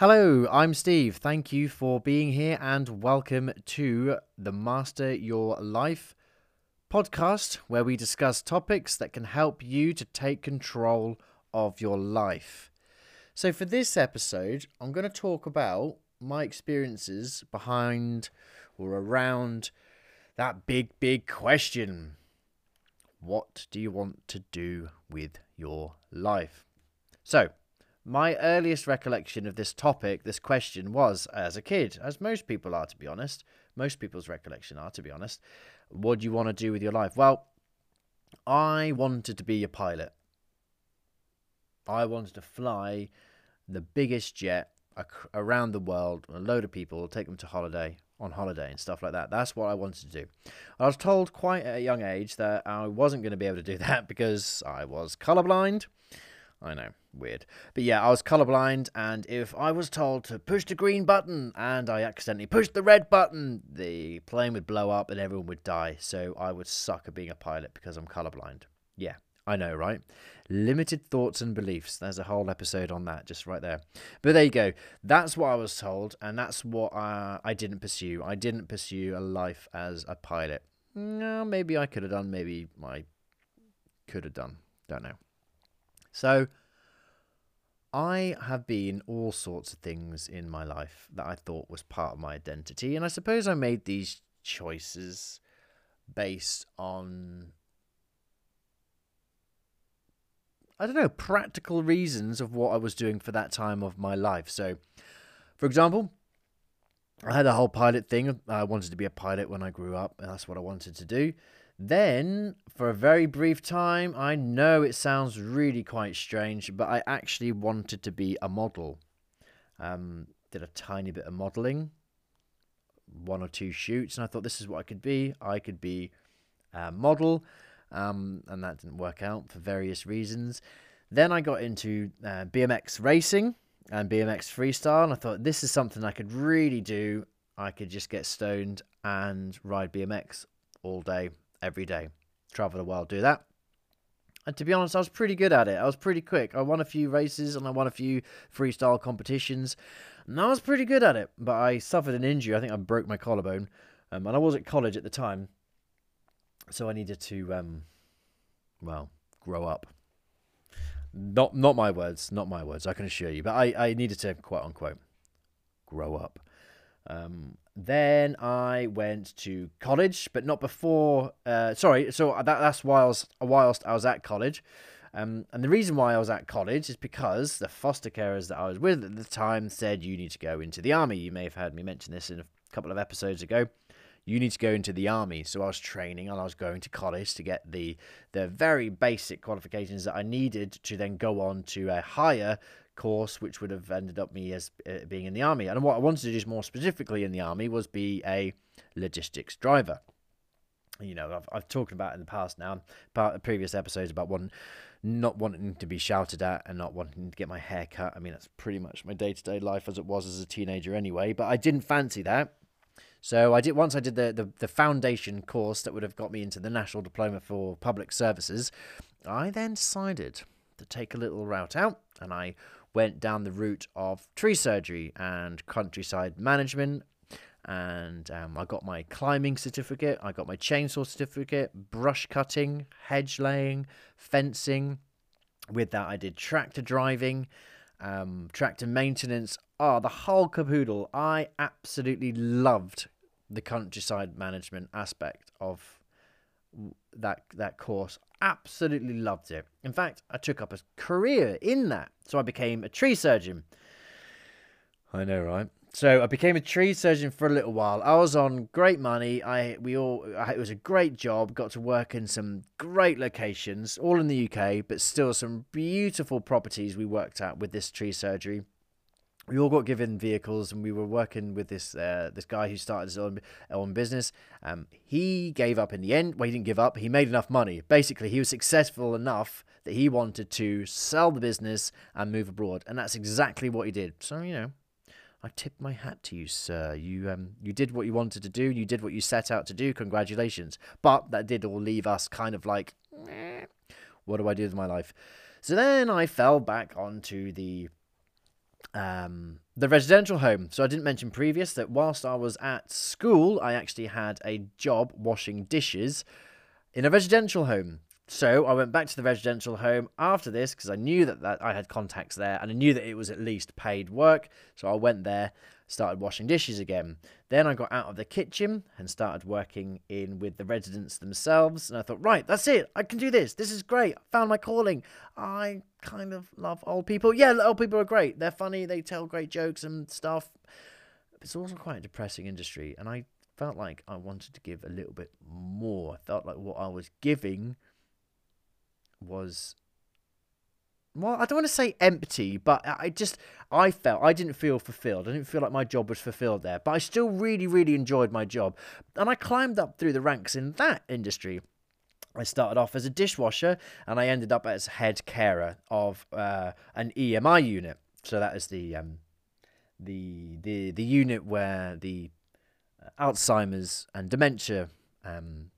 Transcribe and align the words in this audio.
Hello, 0.00 0.46
I'm 0.50 0.72
Steve. 0.72 1.18
Thank 1.18 1.52
you 1.52 1.68
for 1.68 2.00
being 2.00 2.32
here 2.32 2.56
and 2.58 3.02
welcome 3.02 3.52
to 3.66 4.16
the 4.38 4.50
Master 4.50 5.12
Your 5.12 5.58
Life 5.60 6.14
podcast, 6.90 7.56
where 7.66 7.84
we 7.84 7.98
discuss 7.98 8.40
topics 8.40 8.96
that 8.96 9.12
can 9.12 9.24
help 9.24 9.62
you 9.62 9.92
to 9.92 10.06
take 10.06 10.40
control 10.40 11.20
of 11.52 11.82
your 11.82 11.98
life. 11.98 12.72
So, 13.34 13.52
for 13.52 13.66
this 13.66 13.94
episode, 13.94 14.68
I'm 14.80 14.90
going 14.90 15.04
to 15.04 15.10
talk 15.10 15.44
about 15.44 15.96
my 16.18 16.44
experiences 16.44 17.44
behind 17.52 18.30
or 18.78 18.94
around 18.94 19.70
that 20.36 20.64
big, 20.64 20.98
big 20.98 21.26
question 21.26 22.16
What 23.20 23.66
do 23.70 23.78
you 23.78 23.90
want 23.90 24.26
to 24.28 24.44
do 24.50 24.88
with 25.10 25.40
your 25.58 25.96
life? 26.10 26.64
So, 27.22 27.50
my 28.04 28.36
earliest 28.36 28.86
recollection 28.86 29.46
of 29.46 29.56
this 29.56 29.72
topic, 29.72 30.24
this 30.24 30.38
question, 30.38 30.92
was 30.92 31.26
as 31.34 31.56
a 31.56 31.62
kid, 31.62 31.98
as 32.02 32.20
most 32.20 32.46
people 32.46 32.74
are, 32.74 32.86
to 32.86 32.96
be 32.96 33.06
honest. 33.06 33.44
Most 33.76 33.98
people's 34.00 34.28
recollection 34.28 34.78
are, 34.78 34.90
to 34.90 35.02
be 35.02 35.10
honest. 35.10 35.40
What 35.90 36.20
do 36.20 36.24
you 36.24 36.32
want 36.32 36.48
to 36.48 36.52
do 36.52 36.72
with 36.72 36.82
your 36.82 36.92
life? 36.92 37.16
Well, 37.16 37.46
I 38.46 38.92
wanted 38.92 39.38
to 39.38 39.44
be 39.44 39.62
a 39.62 39.68
pilot. 39.68 40.12
I 41.86 42.06
wanted 42.06 42.34
to 42.34 42.42
fly 42.42 43.08
the 43.68 43.80
biggest 43.80 44.34
jet 44.34 44.70
around 45.34 45.72
the 45.72 45.80
world, 45.80 46.26
a 46.32 46.38
load 46.38 46.64
of 46.64 46.72
people, 46.72 47.06
take 47.08 47.26
them 47.26 47.36
to 47.38 47.46
holiday, 47.46 47.96
on 48.18 48.32
holiday 48.32 48.70
and 48.70 48.78
stuff 48.78 49.02
like 49.02 49.12
that. 49.12 49.30
That's 49.30 49.56
what 49.56 49.66
I 49.66 49.74
wanted 49.74 50.10
to 50.10 50.20
do. 50.22 50.26
I 50.78 50.86
was 50.86 50.96
told 50.96 51.32
quite 51.32 51.64
at 51.64 51.78
a 51.78 51.80
young 51.80 52.02
age 52.02 52.36
that 52.36 52.66
I 52.66 52.86
wasn't 52.86 53.22
going 53.22 53.30
to 53.30 53.36
be 53.36 53.46
able 53.46 53.56
to 53.56 53.62
do 53.62 53.78
that 53.86 54.08
because 54.08 54.62
I 54.66 54.84
was 54.84 55.16
colorblind. 55.16 55.86
I 56.62 56.74
know, 56.74 56.88
weird. 57.14 57.46
But 57.72 57.84
yeah, 57.84 58.02
I 58.02 58.10
was 58.10 58.22
colorblind, 58.22 58.90
and 58.94 59.24
if 59.26 59.54
I 59.56 59.72
was 59.72 59.88
told 59.88 60.24
to 60.24 60.38
push 60.38 60.64
the 60.66 60.74
green 60.74 61.04
button 61.04 61.52
and 61.56 61.88
I 61.88 62.02
accidentally 62.02 62.46
pushed 62.46 62.74
the 62.74 62.82
red 62.82 63.08
button, 63.08 63.62
the 63.70 64.20
plane 64.20 64.52
would 64.52 64.66
blow 64.66 64.90
up 64.90 65.10
and 65.10 65.18
everyone 65.18 65.46
would 65.46 65.64
die. 65.64 65.96
So 65.98 66.34
I 66.38 66.52
would 66.52 66.66
suck 66.66 67.04
at 67.08 67.14
being 67.14 67.30
a 67.30 67.34
pilot 67.34 67.72
because 67.72 67.96
I'm 67.96 68.06
colorblind. 68.06 68.62
Yeah, 68.96 69.14
I 69.46 69.56
know, 69.56 69.74
right? 69.74 70.02
Limited 70.50 71.06
thoughts 71.06 71.40
and 71.40 71.54
beliefs. 71.54 71.96
There's 71.96 72.18
a 72.18 72.24
whole 72.24 72.50
episode 72.50 72.90
on 72.90 73.06
that, 73.06 73.24
just 73.24 73.46
right 73.46 73.62
there. 73.62 73.80
But 74.20 74.34
there 74.34 74.44
you 74.44 74.50
go. 74.50 74.72
That's 75.02 75.38
what 75.38 75.48
I 75.48 75.54
was 75.54 75.74
told, 75.78 76.16
and 76.20 76.38
that's 76.38 76.62
what 76.62 76.92
uh, 76.92 77.38
I 77.42 77.54
didn't 77.54 77.78
pursue. 77.78 78.22
I 78.22 78.34
didn't 78.34 78.66
pursue 78.66 79.14
a 79.16 79.20
life 79.20 79.66
as 79.72 80.04
a 80.06 80.14
pilot. 80.14 80.62
No, 80.94 81.42
maybe 81.44 81.78
I 81.78 81.86
could 81.86 82.02
have 82.02 82.12
done. 82.12 82.30
Maybe 82.30 82.68
I 82.84 83.04
could 84.06 84.24
have 84.24 84.34
done. 84.34 84.58
Don't 84.88 85.04
know. 85.04 85.14
So, 86.12 86.48
I 87.92 88.36
have 88.42 88.66
been 88.66 89.02
all 89.06 89.32
sorts 89.32 89.72
of 89.72 89.80
things 89.80 90.28
in 90.28 90.48
my 90.48 90.64
life 90.64 91.08
that 91.14 91.26
I 91.26 91.34
thought 91.34 91.70
was 91.70 91.82
part 91.82 92.14
of 92.14 92.20
my 92.20 92.34
identity, 92.34 92.96
and 92.96 93.04
I 93.04 93.08
suppose 93.08 93.48
I 93.48 93.54
made 93.54 93.84
these 93.84 94.20
choices 94.42 95.40
based 96.12 96.66
on 96.78 97.52
I 100.80 100.86
don't 100.86 100.94
know, 100.94 101.10
practical 101.10 101.82
reasons 101.82 102.40
of 102.40 102.54
what 102.54 102.72
I 102.72 102.78
was 102.78 102.94
doing 102.94 103.18
for 103.18 103.32
that 103.32 103.52
time 103.52 103.82
of 103.82 103.98
my 103.98 104.14
life. 104.14 104.48
So, 104.48 104.78
for 105.58 105.66
example, 105.66 106.10
I 107.22 107.34
had 107.34 107.44
a 107.44 107.52
whole 107.52 107.68
pilot 107.68 108.08
thing. 108.08 108.40
I 108.48 108.64
wanted 108.64 108.90
to 108.90 108.96
be 108.96 109.04
a 109.04 109.10
pilot 109.10 109.50
when 109.50 109.62
I 109.62 109.68
grew 109.68 109.94
up, 109.94 110.14
and 110.18 110.30
that's 110.30 110.48
what 110.48 110.56
I 110.56 110.60
wanted 110.60 110.94
to 110.96 111.04
do. 111.04 111.34
Then, 111.82 112.56
for 112.76 112.90
a 112.90 112.94
very 112.94 113.24
brief 113.24 113.62
time, 113.62 114.14
I 114.16 114.36
know 114.36 114.82
it 114.82 114.94
sounds 114.94 115.40
really 115.40 115.82
quite 115.82 116.14
strange, 116.14 116.76
but 116.76 116.88
I 116.88 117.02
actually 117.06 117.52
wanted 117.52 118.02
to 118.02 118.12
be 118.12 118.36
a 118.42 118.48
model. 118.50 118.98
Um, 119.78 120.26
did 120.50 120.62
a 120.62 120.66
tiny 120.68 121.10
bit 121.10 121.24
of 121.24 121.32
modeling, 121.32 121.90
one 123.24 123.42
or 123.42 123.48
two 123.48 123.72
shoots, 123.72 124.18
and 124.18 124.24
I 124.24 124.26
thought 124.26 124.42
this 124.42 124.60
is 124.60 124.68
what 124.68 124.78
I 124.78 124.82
could 124.82 125.00
be. 125.00 125.32
I 125.40 125.58
could 125.58 125.80
be 125.80 126.10
a 126.74 126.92
model 126.92 127.42
um, 127.92 128.42
and 128.46 128.62
that 128.62 128.78
didn't 128.78 128.98
work 128.98 129.22
out 129.22 129.50
for 129.50 129.58
various 129.58 130.06
reasons. 130.06 130.60
Then 131.10 131.32
I 131.32 131.40
got 131.40 131.62
into 131.62 132.10
uh, 132.24 132.44
BMX 132.46 133.02
racing 133.02 133.54
and 133.90 134.08
BMX 134.08 134.44
freestyle, 134.44 135.04
and 135.04 135.12
I 135.12 135.16
thought 135.16 135.42
this 135.42 135.64
is 135.64 135.70
something 135.70 136.04
I 136.04 136.12
could 136.12 136.32
really 136.32 136.80
do. 136.80 137.26
I 137.58 137.70
could 137.70 137.90
just 137.90 138.08
get 138.08 138.26
stoned 138.26 138.82
and 139.02 139.58
ride 139.64 139.92
BMX 139.92 140.46
all 140.82 141.02
day, 141.02 141.30
every 141.62 141.86
day, 141.86 142.08
travel 142.52 142.78
the 142.78 142.84
world, 142.84 143.08
do 143.08 143.20
that. 143.20 143.44
And 144.46 144.56
to 144.56 144.64
be 144.64 144.72
honest, 144.72 144.96
I 144.96 145.00
was 145.00 145.08
pretty 145.08 145.34
good 145.34 145.52
at 145.52 145.68
it. 145.68 145.78
I 145.78 145.84
was 145.84 145.96
pretty 145.96 146.22
quick. 146.22 146.54
I 146.54 146.62
won 146.62 146.80
a 146.80 146.84
few 146.84 147.10
races 147.10 147.56
and 147.56 147.66
I 147.66 147.70
won 147.70 147.86
a 147.86 147.90
few 147.90 148.22
freestyle 148.54 149.00
competitions. 149.00 149.76
And 150.26 150.40
I 150.40 150.46
was 150.46 150.60
pretty 150.60 150.86
good 150.86 151.02
at 151.02 151.14
it. 151.14 151.30
But 151.36 151.56
I 151.56 151.78
suffered 151.78 152.14
an 152.14 152.24
injury. 152.24 152.56
I 152.56 152.60
think 152.60 152.72
I 152.72 152.76
broke 152.76 153.06
my 153.06 153.18
collarbone. 153.18 153.68
Um, 154.10 154.26
and 154.26 154.34
I 154.34 154.38
was 154.38 154.54
at 154.54 154.64
college 154.64 154.96
at 154.96 155.02
the 155.02 155.10
time 155.10 155.48
so 156.70 156.88
I 156.88 156.92
needed 156.92 157.20
to, 157.20 157.54
um, 157.54 157.82
well, 158.80 159.10
grow 159.40 159.64
up. 159.64 159.86
Not 161.12 161.56
not 161.56 161.74
my 161.74 161.90
words, 161.90 162.30
not 162.30 162.48
my 162.48 162.62
words. 162.62 162.86
I 162.86 162.92
can 162.92 163.04
assure 163.04 163.30
you, 163.30 163.42
but 163.42 163.54
I 163.54 163.74
I 163.76 163.94
needed 163.94 164.20
to 164.20 164.34
quote 164.34 164.64
unquote 164.64 164.98
grow 165.86 166.14
up. 166.14 166.38
Um, 167.06 167.56
then 167.76 168.36
I 168.38 168.88
went 168.88 169.34
to 169.38 169.70
college, 169.78 170.28
but 170.32 170.44
not 170.44 170.60
before. 170.60 171.32
Uh, 171.46 171.74
sorry, 171.74 172.12
so 172.12 172.34
that 172.36 172.44
that's 172.44 172.84
whilst 172.84 173.34
whilst 173.40 173.84
I 173.86 173.94
was 173.94 174.04
at 174.04 174.22
college. 174.22 174.62
Um, 175.12 175.46
and 175.52 175.64
the 175.64 175.68
reason 175.68 175.96
why 175.96 176.14
I 176.14 176.18
was 176.18 176.30
at 176.30 176.46
college 176.46 176.88
is 176.88 176.96
because 176.96 177.58
the 177.58 177.68
foster 177.68 178.10
carers 178.10 178.48
that 178.48 178.58
I 178.58 178.68
was 178.68 178.78
with 178.78 179.02
at 179.02 179.16
the 179.16 179.24
time 179.24 179.68
said 179.68 180.04
you 180.04 180.16
need 180.16 180.30
to 180.30 180.38
go 180.38 180.60
into 180.60 180.80
the 180.80 180.92
army. 180.92 181.16
You 181.16 181.32
may 181.32 181.44
have 181.44 181.54
heard 181.54 181.74
me 181.74 181.82
mention 181.82 182.14
this 182.14 182.30
in 182.30 182.38
a 182.38 182.44
couple 182.72 182.92
of 182.92 182.98
episodes 182.98 183.42
ago 183.42 183.66
you 184.24 184.38
need 184.38 184.52
to 184.52 184.58
go 184.58 184.70
into 184.70 184.92
the 184.92 185.08
army. 185.08 185.42
So 185.42 185.62
I 185.62 185.66
was 185.66 185.78
training 185.78 186.28
and 186.28 186.38
I 186.38 186.44
was 186.44 186.54
going 186.54 186.80
to 186.82 186.88
college 186.88 187.34
to 187.34 187.42
get 187.42 187.70
the 187.70 187.96
the 188.32 188.48
very 188.48 188.88
basic 188.88 189.42
qualifications 189.42 190.04
that 190.04 190.14
I 190.14 190.22
needed 190.22 190.72
to 190.84 190.96
then 190.96 191.16
go 191.16 191.40
on 191.40 191.62
to 191.64 191.88
a 191.88 192.00
higher 192.00 192.58
course, 193.00 193.40
which 193.40 193.62
would 193.62 193.70
have 193.70 193.90
ended 193.90 194.18
up 194.18 194.30
me 194.30 194.52
as 194.52 194.70
uh, 194.86 195.06
being 195.08 195.24
in 195.24 195.32
the 195.32 195.40
army. 195.40 195.68
And 195.68 195.82
what 195.82 195.96
I 195.96 195.98
wanted 195.98 196.20
to 196.20 196.38
do 196.38 196.46
more 196.46 196.62
specifically 196.62 197.24
in 197.24 197.32
the 197.32 197.40
army 197.40 197.66
was 197.66 197.86
be 197.86 198.22
a 198.26 198.52
logistics 198.94 199.56
driver. 199.56 200.00
You 201.00 201.14
know, 201.14 201.32
I've, 201.32 201.48
I've 201.50 201.68
talked 201.68 201.92
about 201.92 202.12
in 202.12 202.20
the 202.20 202.26
past 202.26 202.58
now, 202.58 202.82
part 203.14 203.34
of 203.34 203.42
previous 203.42 203.74
episodes 203.74 204.10
about 204.10 204.28
one 204.28 204.50
not 205.02 205.38
wanting 205.38 205.76
to 205.76 205.86
be 205.86 205.96
shouted 205.96 206.42
at 206.42 206.60
and 206.66 206.76
not 206.76 206.92
wanting 206.92 207.30
to 207.30 207.36
get 207.36 207.48
my 207.48 207.58
hair 207.58 207.88
cut. 207.90 208.12
I 208.14 208.18
mean, 208.18 208.34
that's 208.34 208.50
pretty 208.58 208.78
much 208.78 209.02
my 209.06 209.14
day 209.14 209.32
to 209.32 209.42
day 209.42 209.58
life 209.58 209.88
as 209.88 209.96
it 209.96 210.04
was 210.04 210.26
as 210.26 210.38
a 210.38 210.44
teenager 210.46 210.94
anyway. 210.94 211.32
But 211.32 211.46
I 211.46 211.56
didn't 211.56 211.80
fancy 211.80 212.20
that. 212.24 212.52
So 213.22 213.54
I 213.54 213.62
did 213.62 213.72
once 213.72 213.94
I 213.94 214.00
did 214.00 214.14
the, 214.14 214.30
the, 214.34 214.50
the 214.58 214.68
foundation 214.68 215.40
course 215.40 215.80
that 215.82 215.94
would 215.94 216.02
have 216.02 216.16
got 216.16 216.32
me 216.32 216.42
into 216.42 216.60
the 216.60 216.68
National 216.68 217.02
Diploma 217.02 217.40
for 217.40 217.78
Public 217.78 218.12
Services. 218.12 218.70
I 219.24 219.48
then 219.48 219.72
decided 219.72 220.42
to 220.76 220.84
take 220.84 221.14
a 221.14 221.18
little 221.18 221.46
route 221.46 221.76
out 221.76 222.00
and 222.20 222.32
I 222.32 222.54
went 222.94 223.20
down 223.20 223.44
the 223.44 223.52
route 223.52 223.86
of 223.94 224.26
tree 224.34 224.54
surgery 224.54 225.12
and 225.16 225.64
countryside 225.66 226.38
management. 226.38 227.02
And 227.66 228.30
um, 228.30 228.56
I 228.56 228.64
got 228.64 228.84
my 228.84 229.02
climbing 229.04 229.56
certificate, 229.56 230.18
I 230.22 230.32
got 230.32 230.46
my 230.46 230.56
chainsaw 230.56 231.06
certificate, 231.06 231.90
brush 231.90 232.26
cutting, 232.26 232.86
hedge 233.06 233.38
laying, 233.38 233.86
fencing. 234.16 234.98
With 235.70 235.90
that, 235.90 236.08
I 236.08 236.16
did 236.16 236.36
tractor 236.36 236.82
driving, 236.82 237.46
um, 238.00 238.48
tractor 238.52 238.86
maintenance. 238.86 239.58
Oh, 239.78 240.00
the 240.00 240.08
whole 240.08 240.48
caboodle. 240.48 241.10
I 241.12 241.48
absolutely 241.58 242.32
loved 242.32 243.08
the 243.50 243.60
countryside 243.60 244.38
management 244.38 244.88
aspect 244.94 245.52
of 245.60 246.00
that 247.16 247.42
that 247.54 247.78
course. 247.78 248.18
Absolutely 248.42 249.14
loved 249.14 249.50
it. 249.50 249.66
In 249.84 249.92
fact, 249.92 250.22
I 250.30 250.38
took 250.38 250.62
up 250.62 250.72
a 250.72 250.78
career 250.96 251.58
in 251.60 251.88
that. 251.90 252.10
So 252.26 252.38
I 252.38 252.42
became 252.42 252.84
a 252.84 252.88
tree 252.88 253.14
surgeon. 253.14 253.64
I 255.12 255.24
know, 255.24 255.42
right? 255.42 255.68
So 255.92 256.22
I 256.22 256.26
became 256.26 256.54
a 256.54 256.60
tree 256.60 256.94
surgeon 256.94 257.32
for 257.32 257.48
a 257.48 257.50
little 257.50 257.72
while. 257.72 258.00
I 258.02 258.14
was 258.14 258.36
on 258.36 258.68
great 258.72 259.00
money. 259.00 259.42
I 259.42 259.76
we 259.80 259.96
all 259.96 260.24
it 260.24 260.58
was 260.58 260.70
a 260.70 260.76
great 260.76 261.16
job. 261.16 261.52
Got 261.52 261.72
to 261.72 261.80
work 261.80 262.14
in 262.14 262.26
some 262.26 262.62
great 262.78 263.18
locations, 263.18 263.98
all 263.98 264.20
in 264.20 264.28
the 264.28 264.48
UK, 264.48 264.84
but 264.86 265.00
still 265.00 265.34
some 265.34 265.64
beautiful 265.72 266.40
properties 266.40 266.96
we 266.96 267.04
worked 267.04 267.40
at 267.40 267.58
with 267.58 267.72
this 267.72 267.90
tree 267.90 268.12
surgery. 268.12 268.62
We 269.48 269.58
all 269.58 269.68
got 269.68 269.84
given 269.84 270.18
vehicles, 270.18 270.70
and 270.70 270.82
we 270.82 270.92
were 270.92 271.06
working 271.06 271.54
with 271.54 271.68
this 271.68 271.94
uh, 271.94 272.30
this 272.32 272.44
guy 272.44 272.68
who 272.68 272.76
started 272.76 273.06
his 273.06 273.18
own 273.18 273.40
own 273.70 273.92
business. 273.92 274.32
Um, 274.62 274.86
he 275.04 275.50
gave 275.52 275.78
up 275.78 275.92
in 275.92 276.02
the 276.02 276.14
end. 276.14 276.36
Well, 276.36 276.46
he 276.46 276.52
didn't 276.52 276.66
give 276.66 276.78
up. 276.78 276.98
He 276.98 277.08
made 277.08 277.28
enough 277.28 277.50
money. 277.50 277.82
Basically, 277.88 278.28
he 278.28 278.38
was 278.38 278.48
successful 278.48 279.14
enough 279.14 279.64
that 279.84 279.94
he 279.94 280.08
wanted 280.08 280.50
to 280.50 280.86
sell 280.86 281.32
the 281.32 281.40
business 281.40 281.90
and 282.14 282.30
move 282.30 282.48
abroad, 282.50 282.84
and 282.86 282.98
that's 282.98 283.14
exactly 283.14 283.68
what 283.70 283.86
he 283.86 283.92
did. 283.92 284.14
So 284.20 284.42
you 284.42 284.52
know, 284.52 284.72
I 285.42 285.48
tip 285.56 285.72
my 285.78 285.92
hat 285.92 286.22
to 286.24 286.36
you, 286.36 286.46
sir. 286.46 286.94
You 286.94 287.30
um 287.30 287.50
you 287.62 287.72
did 287.72 287.92
what 287.92 288.06
you 288.06 288.12
wanted 288.12 288.42
to 288.42 288.48
do. 288.50 288.64
You 288.64 288.84
did 288.84 289.02
what 289.02 289.14
you 289.14 289.20
set 289.20 289.50
out 289.50 289.66
to 289.68 289.74
do. 289.74 289.94
Congratulations. 289.94 290.78
But 291.00 291.30
that 291.30 291.46
did 291.46 291.64
all 291.64 291.80
leave 291.80 292.06
us 292.06 292.28
kind 292.28 292.54
of 292.54 292.66
like, 292.66 292.94
what 294.26 294.36
do 294.36 294.48
I 294.48 294.54
do 294.54 294.64
with 294.64 294.74
my 294.74 294.86
life? 294.86 295.14
So 295.62 295.74
then 295.74 296.10
I 296.10 296.26
fell 296.26 296.60
back 296.60 296.92
onto 296.96 297.52
the 297.52 297.88
um, 298.94 299.60
the 299.76 299.88
residential 299.88 300.38
home. 300.38 300.68
So 300.70 300.84
I 300.84 300.86
didn't 300.86 301.04
mention 301.04 301.30
previous 301.30 301.72
that 301.74 301.90
whilst 301.90 302.24
I 302.24 302.34
was 302.34 302.56
at 302.60 302.90
school, 302.90 303.60
I 303.60 303.74
actually 303.74 304.06
had 304.06 304.38
a 304.44 304.64
job 304.76 305.12
washing 305.16 305.64
dishes 305.64 306.24
in 306.92 307.04
a 307.04 307.10
residential 307.10 307.66
home. 307.66 308.00
So 308.26 308.64
I 308.64 308.74
went 308.74 308.92
back 308.92 309.08
to 309.08 309.16
the 309.16 309.24
residential 309.24 309.76
home 309.76 310.08
after 310.18 310.50
this 310.52 310.74
because 310.74 310.88
I 310.88 310.96
knew 310.96 311.24
that, 311.26 311.40
that 311.42 311.60
I 311.62 311.72
had 311.74 311.88
contacts 311.88 312.36
there 312.36 312.58
and 312.62 312.70
I 312.70 312.74
knew 312.74 312.94
that 312.94 313.04
it 313.04 313.14
was 313.14 313.28
at 313.28 313.40
least 313.40 313.74
paid 313.74 314.08
work. 314.08 314.48
So 314.76 314.88
I 314.88 314.94
went 314.94 315.24
there, 315.24 315.50
started 315.90 316.20
washing 316.20 316.46
dishes 316.46 316.78
again. 316.78 317.16
Then 317.48 317.66
I 317.66 317.74
got 317.74 317.90
out 317.90 318.06
of 318.06 318.14
the 318.14 318.24
kitchen 318.24 318.84
and 318.96 319.10
started 319.10 319.42
working 319.42 319.98
in 320.08 320.38
with 320.38 320.56
the 320.56 320.64
residents 320.64 321.18
themselves. 321.18 321.90
And 321.90 321.98
I 321.98 322.02
thought, 322.02 322.22
right, 322.22 322.46
that's 322.46 322.68
it. 322.68 322.88
I 322.94 323.02
can 323.02 323.18
do 323.18 323.28
this. 323.28 323.54
This 323.54 323.72
is 323.72 323.82
great. 323.82 324.14
I 324.16 324.20
found 324.30 324.48
my 324.48 324.56
calling. 324.56 325.02
I 325.36 325.82
kind 326.00 326.32
of 326.32 326.48
love 326.56 326.84
old 326.86 327.06
people. 327.06 327.34
Yeah, 327.34 327.58
old 327.60 327.78
people 327.78 327.98
are 327.98 328.04
great. 328.04 328.38
They're 328.38 328.52
funny. 328.52 328.84
They 328.84 329.02
tell 329.02 329.26
great 329.26 329.50
jokes 329.50 329.82
and 329.82 330.08
stuff. 330.08 330.48
It's 331.42 331.56
also 331.56 331.74
quite 331.74 331.96
a 331.96 332.02
depressing 332.02 332.46
industry. 332.46 332.94
And 332.96 333.08
I 333.08 333.24
felt 333.56 333.76
like 333.76 334.04
I 334.06 334.14
wanted 334.14 334.54
to 334.54 334.60
give 334.60 334.84
a 334.84 334.88
little 334.88 335.12
bit 335.12 335.32
more. 335.44 336.14
I 336.14 336.18
felt 336.18 336.46
like 336.46 336.56
what 336.56 336.76
I 336.78 336.86
was 336.86 337.10
giving 337.20 337.74
was 339.20 339.74
well, 341.14 341.36
I 341.38 341.44
don't 341.44 341.56
want 341.56 341.66
to 341.66 341.72
say 341.72 341.96
empty, 342.00 342.56
but 342.56 342.82
I 342.86 343.10
just 343.10 343.36
I 343.70 343.90
felt 343.90 344.22
I 344.22 344.32
didn't 344.32 344.54
feel 344.54 344.78
fulfilled. 344.78 345.28
I 345.28 345.32
didn't 345.32 345.48
feel 345.48 345.60
like 345.60 345.72
my 345.72 345.84
job 345.84 346.08
was 346.08 346.18
fulfilled 346.18 346.62
there, 346.62 346.80
but 346.84 346.92
I 346.92 346.98
still 346.98 347.28
really 347.28 347.66
really 347.66 347.94
enjoyed 347.94 348.30
my 348.32 348.44
job. 348.44 348.76
And 349.16 349.28
I 349.28 349.34
climbed 349.34 349.78
up 349.78 349.98
through 349.98 350.12
the 350.12 350.20
ranks 350.20 350.54
in 350.54 350.72
that 350.72 351.02
industry. 351.08 351.60
I 352.36 352.44
started 352.44 352.78
off 352.78 352.94
as 352.94 353.04
a 353.04 353.10
dishwasher 353.10 353.76
and 354.06 354.20
I 354.20 354.28
ended 354.28 354.52
up 354.52 354.64
as 354.64 354.86
head 354.86 355.26
carer 355.26 355.78
of 355.90 356.26
uh, 356.32 356.72
an 356.94 357.12
EMI 357.16 357.66
unit. 357.66 357.98
So 358.22 358.38
that 358.38 358.54
is 358.54 358.68
the 358.68 358.94
um, 358.94 359.18
the 359.98 360.58
the 360.62 360.92
the 360.92 361.04
unit 361.04 361.44
where 361.44 361.96
the 361.96 362.30
Alzheimer's 363.18 364.06
and 364.14 364.30
dementia 364.30 364.88
um, 365.24 365.70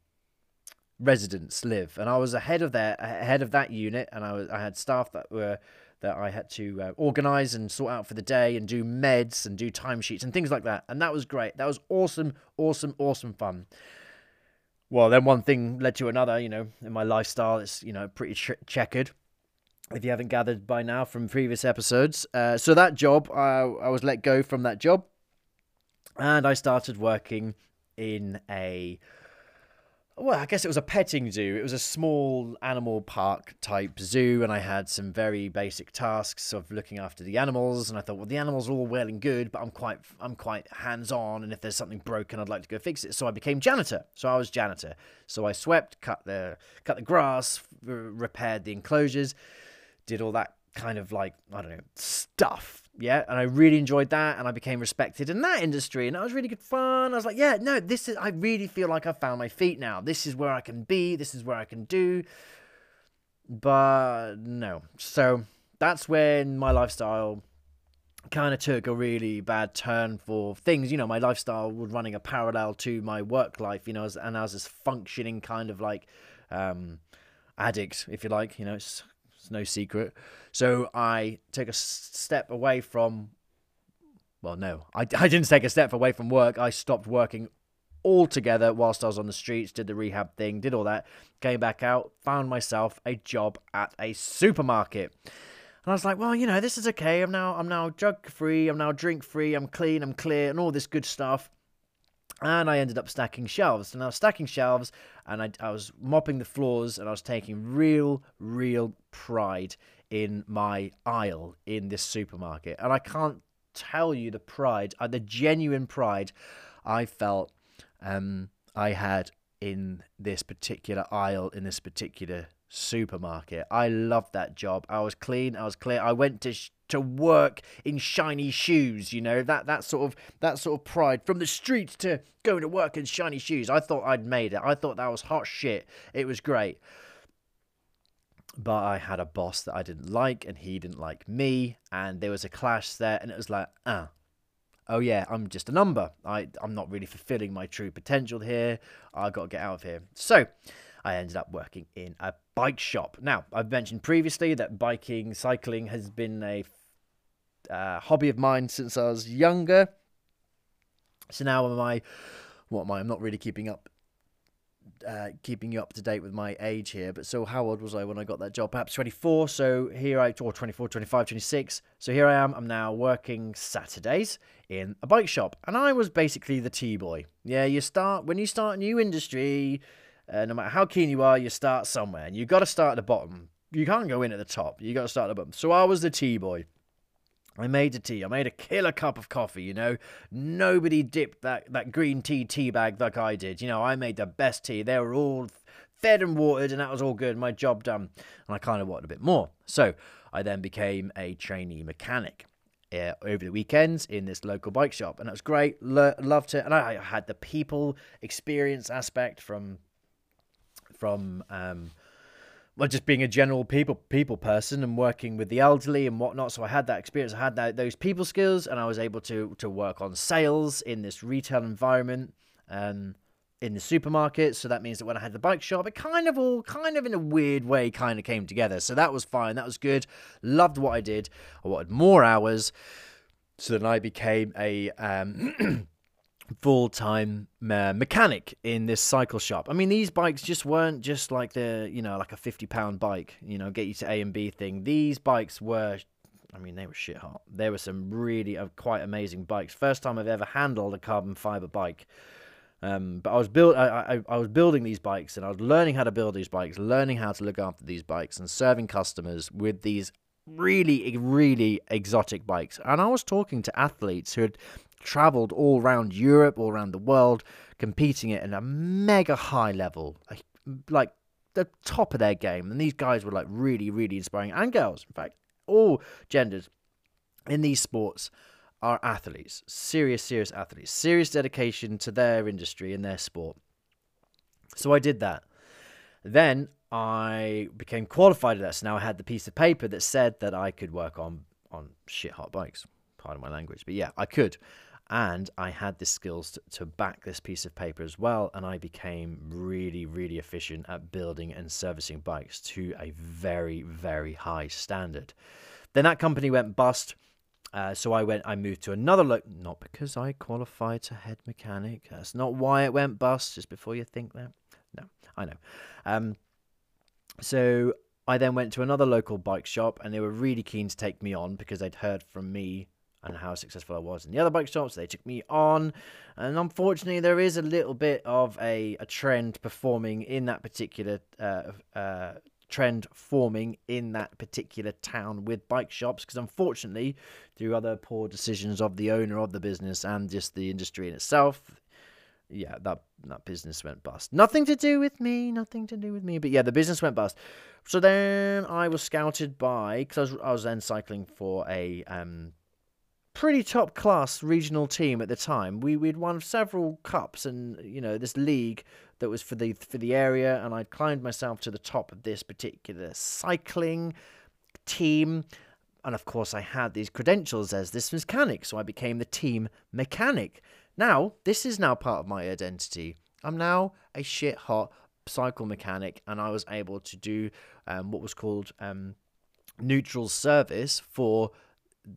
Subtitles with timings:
[1.03, 4.49] residents live, and I was ahead of that ahead of that unit, and I was
[4.49, 5.59] I had staff that were
[6.01, 9.47] that I had to uh, organize and sort out for the day and do meds
[9.47, 11.57] and do timesheets and things like that, and that was great.
[11.57, 13.67] That was awesome, awesome, awesome fun.
[14.91, 16.39] Well, then one thing led to another.
[16.39, 19.11] You know, in my lifestyle, it's you know pretty ch- checkered.
[19.95, 23.89] If you haven't gathered by now from previous episodes, uh, so that job, I, I
[23.89, 25.05] was let go from that job,
[26.17, 27.55] and I started working
[27.97, 28.99] in a
[30.17, 31.57] well, I guess it was a petting zoo.
[31.57, 36.53] It was a small animal park type zoo, and I had some very basic tasks
[36.53, 37.89] of looking after the animals.
[37.89, 40.37] And I thought, well, the animals are all well and good, but I'm quite, I'm
[40.37, 43.15] quite hands on, and if there's something broken, I'd like to go fix it.
[43.15, 44.05] So I became janitor.
[44.15, 44.95] So I was janitor.
[45.27, 49.35] So I swept, cut the, cut the grass, repaired the enclosures,
[50.07, 54.11] did all that kind of like I don't know stuff yeah and i really enjoyed
[54.11, 57.13] that and i became respected in that industry and that was really good fun.
[57.13, 59.79] I was like yeah no this is i really feel like i found my feet
[59.79, 60.01] now.
[60.01, 61.17] This is where i can be.
[61.17, 62.23] This is where i can do.
[63.49, 64.83] But no.
[64.99, 65.45] So
[65.79, 67.43] that's when my lifestyle
[68.31, 70.93] kind of took a really bad turn for things.
[70.93, 74.39] You know my lifestyle was running a parallel to my work life you know and
[74.39, 76.07] i was this functioning kind of like
[76.51, 76.99] um
[77.59, 79.03] addict if you like you know it's
[79.43, 80.15] it's no secret.
[80.53, 83.31] So I took a step away from.
[84.41, 86.59] Well, no, I, I didn't take a step away from work.
[86.59, 87.49] I stopped working
[88.05, 91.07] altogether whilst I was on the streets, did the rehab thing, did all that,
[91.41, 95.13] came back out, found myself a job at a supermarket.
[95.25, 97.23] And I was like, well, you know, this is okay.
[97.23, 100.59] I'm now I'm now drug free, I'm now drink free, I'm clean, I'm clear, and
[100.59, 101.51] all this good stuff
[102.43, 103.95] and I ended up stacking shelves.
[103.95, 104.93] And I was stacking shelves,
[105.27, 109.77] and I, I was mopping the floors, and I was taking real, real pride
[110.11, 112.77] in my aisle in this supermarket.
[112.81, 113.41] And I can't
[113.73, 116.33] tell you the pride, uh, the genuine pride
[116.85, 117.53] I felt
[118.01, 119.31] um, I had
[119.61, 123.67] in this particular aisle in this particular supermarket.
[123.71, 124.85] I loved that job.
[124.89, 125.55] I was clean.
[125.55, 126.01] I was clear.
[126.01, 129.13] I went to sh- to work in shiny shoes.
[129.13, 132.63] You know that that sort of that sort of pride from the streets to going
[132.63, 133.71] to work in shiny shoes.
[133.71, 134.61] I thought I'd made it.
[134.65, 135.87] I thought that was hot shit.
[136.13, 136.79] It was great.
[138.57, 142.21] But I had a boss that I didn't like, and he didn't like me, and
[142.21, 144.11] there was a clash there, and it was like, ah,
[144.89, 146.11] oh yeah, I'm just a number.
[146.25, 148.79] I I'm not really fulfilling my true potential here.
[149.15, 150.03] I got to get out of here.
[150.15, 150.47] So
[151.05, 153.17] I ended up working in a bike shop.
[153.21, 156.65] Now, I've mentioned previously that biking, cycling has been a
[157.71, 159.89] uh, hobby of mine since I was younger.
[161.31, 162.03] So now am I,
[162.69, 163.01] what am I?
[163.01, 163.89] I'm not really keeping up,
[165.07, 167.13] uh, keeping you up to date with my age here.
[167.13, 168.73] But so how old was I when I got that job?
[168.73, 169.49] Perhaps 24.
[169.49, 171.83] So here I, or 24, 25, 26.
[171.99, 172.55] So here I am.
[172.55, 177.27] I'm now working Saturdays in a bike shop, and I was basically the tea boy.
[177.45, 179.81] Yeah, you start when you start a new industry
[180.33, 182.93] uh, no matter how keen you are, you start somewhere, and you've got to start
[182.93, 183.49] at the bottom.
[183.73, 184.81] You can't go in at the top.
[184.81, 185.53] You got to start at the bottom.
[185.53, 186.65] So I was the tea boy.
[187.59, 188.25] I made the tea.
[188.25, 189.97] I made a killer cup of coffee, you know.
[190.31, 193.61] Nobody dipped that, that green tea tea bag like I did.
[193.61, 194.83] You know, I made the best tea.
[194.83, 195.49] They were all
[196.01, 197.37] fed and watered, and that was all good.
[197.37, 198.09] My job done.
[198.49, 199.51] And I kind of wanted a bit more.
[199.67, 199.95] So
[200.33, 202.47] I then became a trainee mechanic.
[202.93, 205.83] Uh, over the weekends in this local bike shop, and it was great.
[205.83, 209.79] Lo- loved it, and I, I had the people experience aspect from
[210.99, 211.91] from um,
[212.77, 216.53] well, just being a general people people person and working with the elderly and whatnot.
[216.53, 217.35] So I had that experience.
[217.35, 220.83] I had that those people skills, and I was able to to work on sales
[220.83, 222.35] in this retail environment.
[222.69, 223.15] Um,
[223.63, 224.57] in the supermarket.
[224.57, 226.97] So that means that when I had the bike shop, it kind of all, kind
[226.97, 228.81] of in a weird way, kind of came together.
[228.81, 229.55] So that was fine.
[229.55, 230.05] That was good.
[230.43, 231.29] Loved what I did.
[231.65, 232.73] I wanted more hours.
[233.59, 235.87] So then I became a um,
[236.61, 239.69] full time uh, mechanic in this cycle shop.
[239.71, 243.01] I mean, these bikes just weren't just like the, you know, like a 50 pound
[243.01, 244.85] bike, you know, get you to A and B thing.
[244.85, 245.99] These bikes were,
[246.55, 247.43] I mean, they were shit hot.
[247.51, 249.75] There were some really uh, quite amazing bikes.
[249.75, 252.07] First time I've ever handled a carbon fiber bike.
[252.85, 253.87] Um, but I was build I,
[254.29, 256.79] I, I was building these bikes and I was learning how to build these bikes,
[256.79, 260.11] learning how to look after these bikes and serving customers with these
[260.49, 262.81] really really exotic bikes.
[262.85, 264.59] And I was talking to athletes who had
[265.03, 267.45] traveled all around Europe, all around the world,
[267.79, 270.17] competing at a mega high level,
[270.89, 271.13] like
[271.55, 272.71] the top of their game.
[272.71, 275.35] And these guys were like really really inspiring and girls, in fact,
[275.67, 276.69] all genders
[277.49, 278.31] in these sports
[278.83, 283.57] are athletes, serious, serious athletes, serious dedication to their industry and their sport.
[284.75, 285.45] So I did that.
[286.25, 288.75] Then I became qualified at that.
[288.75, 291.45] So now I had the piece of paper that said that I could work on
[291.71, 292.87] on shit hot bikes.
[293.19, 294.57] Pardon my language, but yeah, I could.
[295.13, 298.51] And I had the skills to, to back this piece of paper as well.
[298.55, 304.33] And I became really, really efficient at building and servicing bikes to a very, very
[304.33, 305.35] high standard.
[305.93, 307.15] Then that company went bust.
[307.75, 308.43] Uh, so I went.
[308.47, 309.45] I moved to another look.
[309.47, 312.09] Not because I qualified to head mechanic.
[312.11, 313.55] That's not why it went bust.
[313.55, 314.53] Just before you think that.
[314.97, 315.05] No,
[315.37, 315.57] I know.
[316.07, 316.37] Um,
[317.43, 317.93] so
[318.27, 321.23] I then went to another local bike shop, and they were really keen to take
[321.23, 322.89] me on because they'd heard from me
[323.25, 324.95] and how successful I was in the other bike shops.
[324.95, 325.93] They took me on,
[326.37, 331.21] and unfortunately, there is a little bit of a, a trend performing in that particular
[331.39, 332.33] uh, uh,
[332.73, 337.15] trend forming in that particular town with bike shops because unfortunately
[337.55, 341.15] through other poor decisions of the owner of the business and just the industry in
[341.15, 341.63] itself
[342.49, 346.25] yeah that that business went bust nothing to do with me nothing to do with
[346.25, 347.37] me but yeah the business went bust
[347.85, 352.03] so then i was scouted by because I was, I was then cycling for a
[352.05, 352.53] um
[353.35, 355.81] pretty top class regional team at the time.
[355.81, 358.85] We we'd won several cups and you know this league
[359.19, 362.23] that was for the for the area, and I'd climbed myself to the top of
[362.23, 364.15] this particular cycling
[364.87, 365.45] team.
[366.05, 369.69] And of course, I had these credentials as this mechanic, so I became the team
[369.93, 370.61] mechanic.
[370.97, 373.17] Now, this is now part of my identity.
[373.45, 374.91] I'm now a shit hot
[375.27, 377.51] cycle mechanic, and I was able to do
[377.87, 379.15] um, what was called um,
[379.81, 381.53] neutral service for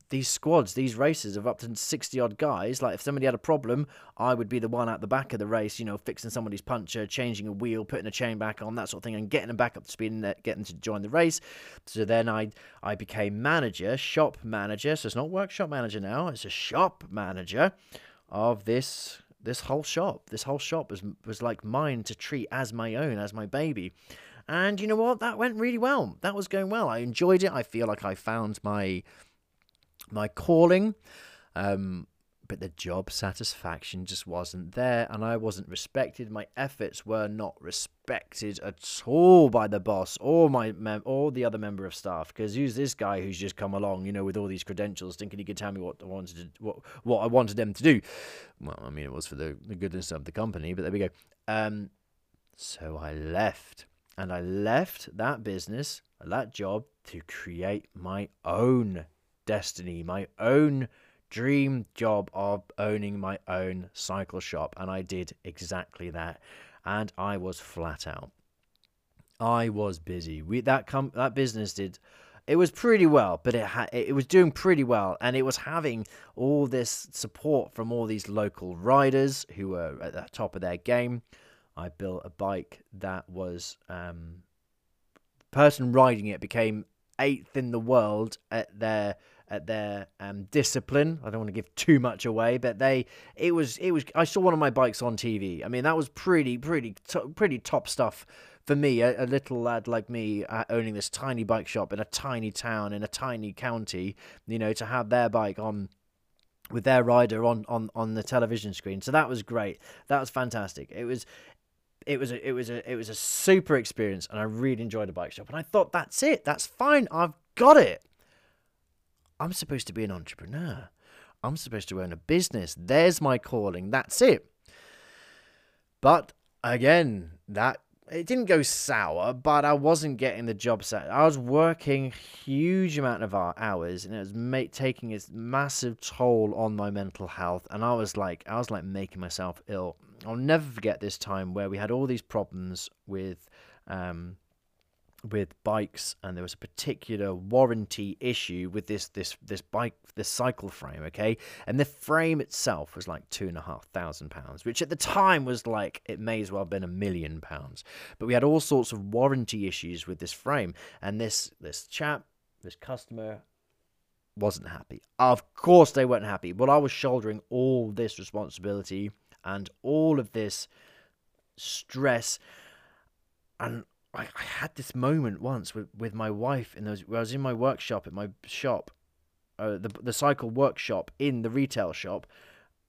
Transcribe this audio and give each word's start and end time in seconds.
these 0.10 0.28
squads, 0.28 0.74
these 0.74 0.96
races 0.96 1.38
of 1.38 1.46
up 1.46 1.60
to 1.60 1.76
60 1.76 2.20
odd 2.20 2.38
guys, 2.38 2.82
like 2.82 2.96
if 2.96 3.02
somebody 3.02 3.26
had 3.26 3.36
a 3.36 3.40
problem, 3.40 3.88
I 4.18 4.34
would 4.34 4.50
be 4.50 4.60
the 4.60 4.68
one 4.68 4.90
at 4.90 5.02
the 5.02 5.08
back 5.08 5.34
of 5.34 5.40
the 5.40 5.46
race, 5.46 5.78
you 5.78 5.86
know, 5.86 5.98
fixing 5.98 6.32
somebody's 6.32 6.62
puncture, 6.62 7.06
changing 7.06 7.48
a 7.48 7.52
wheel, 7.52 7.86
putting 7.86 8.08
a 8.08 8.12
chain 8.12 8.38
back 8.38 8.62
on, 8.62 8.76
that 8.76 8.90
sort 8.90 9.02
of 9.02 9.04
thing, 9.04 9.16
and 9.16 9.30
getting 9.30 9.48
them 9.48 9.58
back 9.58 9.78
up 9.78 9.86
to 9.86 9.92
speed 9.92 10.12
and 10.12 10.24
getting 10.44 10.64
them 10.64 10.66
to 10.66 10.74
join 10.76 11.02
the 11.02 11.10
race. 11.10 11.40
So 11.86 12.04
then 12.04 12.28
I 12.28 12.52
I 12.82 12.96
became 12.96 13.42
manager, 13.42 13.96
shop 13.98 14.38
manager. 14.44 14.96
So 14.96 15.08
it's 15.08 15.16
not 15.16 15.30
workshop 15.30 15.70
manager 15.70 16.00
now, 16.00 16.30
it's 16.30 16.46
a 16.46 16.50
shop 16.50 17.04
manager 17.10 17.72
of 18.30 18.66
this 18.66 19.22
this 19.42 19.62
whole 19.62 19.84
shop. 19.84 20.30
This 20.32 20.44
whole 20.44 20.60
shop 20.60 20.90
was 20.90 21.04
was 21.26 21.42
like 21.44 21.64
mine 21.64 22.04
to 22.04 22.16
treat 22.16 22.48
as 22.52 22.74
my 22.74 22.96
own, 22.96 23.20
as 23.20 23.34
my 23.34 23.46
baby. 23.46 23.94
And 24.48 24.80
you 24.80 24.88
know 24.88 24.96
what? 24.96 25.20
That 25.22 25.38
went 25.38 25.56
really 25.56 25.78
well. 25.80 26.18
That 26.22 26.36
was 26.36 26.48
going 26.48 26.70
well. 26.70 26.88
I 26.88 27.00
enjoyed 27.00 27.44
it. 27.44 27.52
I 27.52 27.64
feel 27.64 27.88
like 27.88 28.06
I 28.06 28.14
found 28.14 28.60
my 28.64 29.02
my 30.12 30.28
calling. 30.28 30.96
Um, 31.56 32.08
but 32.48 32.60
the 32.60 32.70
job 32.70 33.12
satisfaction 33.12 34.06
just 34.06 34.28
wasn't 34.28 34.74
there, 34.74 35.08
and 35.10 35.24
I 35.24 35.38
wasn't 35.38 35.68
respected. 35.68 36.30
My 36.30 36.46
efforts 36.56 37.06
were 37.06 37.28
not 37.28 37.56
respected 37.60 38.60
at 38.60 39.02
all 39.06 39.50
by 39.50 39.68
the 39.68 39.80
boss 39.80 40.18
or 40.22 40.50
my 40.50 40.72
mem- 40.72 41.02
or 41.06 41.32
the 41.32 41.44
other 41.44 41.58
member 41.58 41.86
of 41.86 41.96
staff. 41.96 42.28
Because 42.28 42.56
who's 42.56 42.76
this 42.76 42.94
guy 42.94 43.22
who's 43.22 43.40
just 43.40 43.56
come 43.56 43.74
along, 43.74 44.06
you 44.06 44.12
know, 44.12 44.24
with 44.24 44.38
all 44.38 44.48
these 44.48 44.64
credentials, 44.64 45.16
thinking 45.16 45.40
he 45.40 45.46
could 45.46 45.58
tell 45.58 45.72
me 45.72 45.82
what 45.82 45.98
I 46.02 46.06
wanted 46.06 46.36
to, 46.36 46.50
what 46.60 46.78
what 47.04 47.20
I 47.20 47.28
wanted 47.28 47.58
them 47.58 47.74
to 47.74 47.84
do? 47.84 48.02
Well, 48.62 48.80
I 48.86 48.90
mean, 48.90 49.06
it 49.06 49.14
was 49.14 49.26
for 49.26 49.36
the, 49.36 49.58
the 49.66 49.76
goodness 49.76 50.12
of 50.12 50.26
the 50.26 50.32
company, 50.32 50.74
but 50.74 50.84
there 50.84 50.92
we 50.92 51.00
go. 51.00 51.10
Um, 51.48 51.90
so 52.56 52.98
I 52.98 53.14
left, 53.14 53.86
and 54.18 54.32
I 54.32 54.42
left 54.42 55.10
that 55.18 55.44
business, 55.44 56.02
that 56.24 56.54
job, 56.54 56.86
to 57.06 57.22
create 57.28 57.88
my 57.94 58.30
own 58.44 59.06
destiny, 59.46 60.04
my 60.04 60.28
own 60.40 60.88
dream 61.30 61.86
job 61.96 62.30
of 62.34 62.64
owning 62.78 63.20
my 63.20 63.40
own 63.48 63.90
cycle 63.94 64.40
shop. 64.40 64.76
And 64.78 64.90
I 64.90 65.02
did 65.02 65.34
exactly 65.44 66.10
that. 66.12 66.40
And 66.86 67.12
I 67.18 67.38
was 67.38 67.60
flat 67.60 68.08
out. 68.08 68.32
I 69.40 69.70
was 69.70 70.00
busy. 70.00 70.42
We 70.42 70.62
that 70.62 70.88
com- 70.88 71.12
that 71.16 71.36
business 71.36 71.74
did 71.74 72.00
it 72.48 72.58
was 72.58 72.70
pretty 72.70 73.08
well, 73.08 73.40
but 73.44 73.56
it 73.56 73.66
had 73.66 73.90
it 73.92 74.14
was 74.14 74.28
doing 74.28 74.52
pretty 74.52 74.84
well, 74.84 75.18
and 75.20 75.36
it 75.36 75.42
was 75.42 75.58
having 75.58 76.06
all 76.36 76.68
this 76.68 77.08
support 77.12 77.74
from 77.74 77.92
all 77.92 78.06
these 78.06 78.30
local 78.30 78.76
riders 78.76 79.46
who 79.56 79.70
were 79.70 79.98
at 80.02 80.14
the 80.14 80.28
top 80.32 80.56
of 80.56 80.62
their 80.62 80.78
game. 80.78 81.24
I 81.76 81.90
built 81.90 82.22
a 82.24 82.30
bike 82.30 82.84
that 83.00 83.30
was 83.30 83.78
um, 83.90 84.44
person 85.52 85.92
riding 85.92 86.28
it 86.28 86.40
became 86.40 86.86
eighth 87.20 87.58
in 87.58 87.72
the 87.72 87.80
world 87.80 88.38
at 88.52 88.80
their 88.80 89.16
at 89.50 89.68
their 89.68 90.08
um, 90.20 90.44
discipline. 90.52 91.20
I 91.24 91.30
don't 91.30 91.40
want 91.40 91.50
to 91.50 91.54
give 91.54 91.74
too 91.76 92.00
much 92.00 92.26
away, 92.26 92.58
but 92.58 92.80
they 92.80 93.06
it 93.36 93.54
was 93.54 93.78
it 93.78 93.92
was. 93.92 94.06
I 94.16 94.24
saw 94.24 94.42
one 94.42 94.54
of 94.54 94.60
my 94.60 94.70
bikes 94.70 95.02
on 95.02 95.18
TV. 95.18 95.66
I 95.66 95.68
mean, 95.68 95.84
that 95.84 95.96
was 95.96 96.10
pretty 96.10 96.58
pretty 96.58 96.96
pretty 97.36 97.60
top 97.60 97.88
stuff 97.88 98.26
for 98.66 98.76
me, 98.76 99.02
a, 99.02 99.24
a 99.24 99.28
little 99.28 99.62
lad 99.62 99.88
like 99.88 100.10
me, 100.10 100.44
uh, 100.46 100.64
owning 100.72 100.96
this 100.96 101.08
tiny 101.08 101.44
bike 101.44 101.68
shop 101.68 101.94
in 101.94 102.00
a 102.00 102.06
tiny 102.06 102.52
town 102.52 102.94
in 102.94 103.04
a 103.04 103.08
tiny 103.08 103.54
county. 103.54 104.16
You 104.48 104.60
know, 104.60 104.74
to 104.74 104.86
have 104.86 105.10
their 105.10 105.30
bike 105.30 105.60
on 105.60 105.90
with 106.72 106.84
their 106.84 107.04
rider 107.04 107.46
on, 107.46 107.64
on, 107.68 107.90
on 107.96 108.16
the 108.16 108.24
television 108.24 108.74
screen. 108.74 109.02
So 109.02 109.12
that 109.12 109.30
was 109.30 109.44
great. 109.44 109.80
That 110.08 110.20
was 110.20 110.30
fantastic. 110.30 110.92
It 110.92 111.06
was 111.06 111.26
it 112.06 112.20
was 112.20 112.32
a, 112.32 112.48
it 112.48 112.52
was 112.52 112.70
a 112.70 112.92
it 112.92 112.96
was 112.96 113.10
a 113.10 113.16
super 113.16 113.76
experience 113.78 114.28
and 114.30 114.40
I 114.40 114.44
really 114.44 114.82
enjoyed 114.82 115.08
the 115.08 115.14
bike 115.14 115.32
shop 115.32 115.50
and 115.50 115.58
I 115.58 115.64
thought 115.64 115.92
that's 115.92 116.22
it. 116.24 116.46
That's 116.46 116.66
fine. 116.66 117.08
I've 117.12 117.34
got 117.56 117.78
it. 117.78 118.04
I'm 119.40 119.54
supposed 119.54 119.88
to 119.88 119.94
be 119.94 120.04
an 120.04 120.12
entrepreneur. 120.12 120.90
I'm 121.44 121.58
supposed 121.58 121.90
to 121.90 122.02
own 122.02 122.14
a 122.14 122.18
business. 122.18 122.76
There's 122.78 123.22
my 123.22 123.38
calling. 123.38 123.92
That's 123.92 124.22
it. 124.22 124.50
But 126.02 126.34
again, 126.64 127.32
that 127.48 127.80
it 128.12 128.28
didn't 128.28 128.46
go 128.46 128.62
sour, 128.62 129.34
but 129.34 129.66
I 129.66 129.74
wasn't 129.74 130.18
getting 130.18 130.46
the 130.46 130.54
job 130.54 130.84
set. 130.84 131.10
I 131.10 131.26
was 131.26 131.38
working 131.38 132.12
huge 132.44 132.98
amount 132.98 133.24
of 133.24 133.34
hours, 133.34 134.06
and 134.06 134.14
it 134.14 134.20
was 134.20 134.70
taking 134.72 135.12
its 135.12 135.30
massive 135.32 136.00
toll 136.00 136.54
on 136.56 136.76
my 136.76 136.92
mental 136.92 137.28
health. 137.28 137.68
And 137.72 137.84
I 137.84 137.94
was 137.96 138.16
like, 138.16 138.44
I 138.48 138.58
was 138.58 138.70
like 138.70 138.84
making 138.84 139.20
myself 139.20 139.62
ill. 139.68 139.96
I'll 140.26 140.36
never 140.36 140.64
forget 140.64 141.00
this 141.00 141.18
time 141.18 141.54
where 141.54 141.70
we 141.70 141.78
had 141.78 141.92
all 141.92 142.06
these 142.06 142.22
problems 142.22 142.90
with 143.08 143.50
um, 143.88 144.38
with 145.32 145.54
bikes 145.64 146.16
and 146.24 146.36
there 146.36 146.44
was 146.44 146.54
a 146.54 146.58
particular 146.58 147.34
warranty 147.34 148.18
issue 148.20 148.70
with 148.72 148.88
this 148.88 149.08
this 149.10 149.36
this 149.46 149.62
bike 149.62 149.96
this 150.16 150.28
cycle 150.28 150.70
frame 150.70 151.04
okay? 151.04 151.38
And 151.68 151.80
the 151.80 151.86
frame 151.86 152.42
itself 152.42 152.96
was 152.96 153.08
like 153.08 153.30
two 153.30 153.48
and 153.48 153.58
a 153.58 153.62
half 153.62 153.86
thousand 153.94 154.30
pounds 154.30 154.66
which 154.66 154.82
at 154.82 154.90
the 154.90 154.96
time 154.96 155.46
was 155.46 155.68
like 155.68 156.02
it 156.06 156.20
may 156.20 156.42
as 156.42 156.52
well 156.52 156.62
have 156.62 156.70
been 156.70 156.84
a 156.84 156.88
million 156.88 157.42
pounds. 157.42 157.84
But 158.20 158.28
we 158.28 158.34
had 158.34 158.44
all 158.44 158.60
sorts 158.60 158.92
of 158.92 159.14
warranty 159.14 159.68
issues 159.68 160.08
with 160.08 160.20
this 160.20 160.34
frame 160.34 160.74
and 161.02 161.20
this 161.20 161.52
this 161.60 161.88
chap 161.88 162.26
this 162.62 162.76
customer 162.76 163.42
wasn't 164.38 164.68
happy. 164.68 165.02
Of 165.18 165.54
course 165.54 165.92
they 165.92 166.06
weren't 166.06 166.26
happy. 166.26 166.52
But 166.52 166.70
i 166.70 166.78
was 166.78 166.92
shouldering 166.92 167.42
all 167.50 167.92
this 167.92 168.20
responsibility 168.20 169.12
and 169.44 169.70
all 169.82 170.20
of 170.20 170.32
this 170.34 170.68
stress 171.58 172.40
and 173.60 173.86
I, 174.16 174.28
I 174.36 174.44
had 174.44 174.76
this 174.76 174.96
moment 174.96 175.42
once 175.42 175.76
with, 175.76 175.88
with 175.98 176.14
my 176.14 176.30
wife 176.30 176.76
in 176.76 176.86
those 176.86 177.02
where 177.02 177.18
I 177.18 177.22
was 177.22 177.34
in 177.34 177.42
my 177.42 177.54
workshop 177.54 178.08
at 178.08 178.14
my 178.14 178.30
shop, 178.46 178.92
uh, 179.60 179.78
the 179.78 179.92
the 180.02 180.14
cycle 180.14 180.50
workshop 180.50 181.12
in 181.20 181.42
the 181.42 181.50
retail 181.50 181.94
shop, 181.94 182.28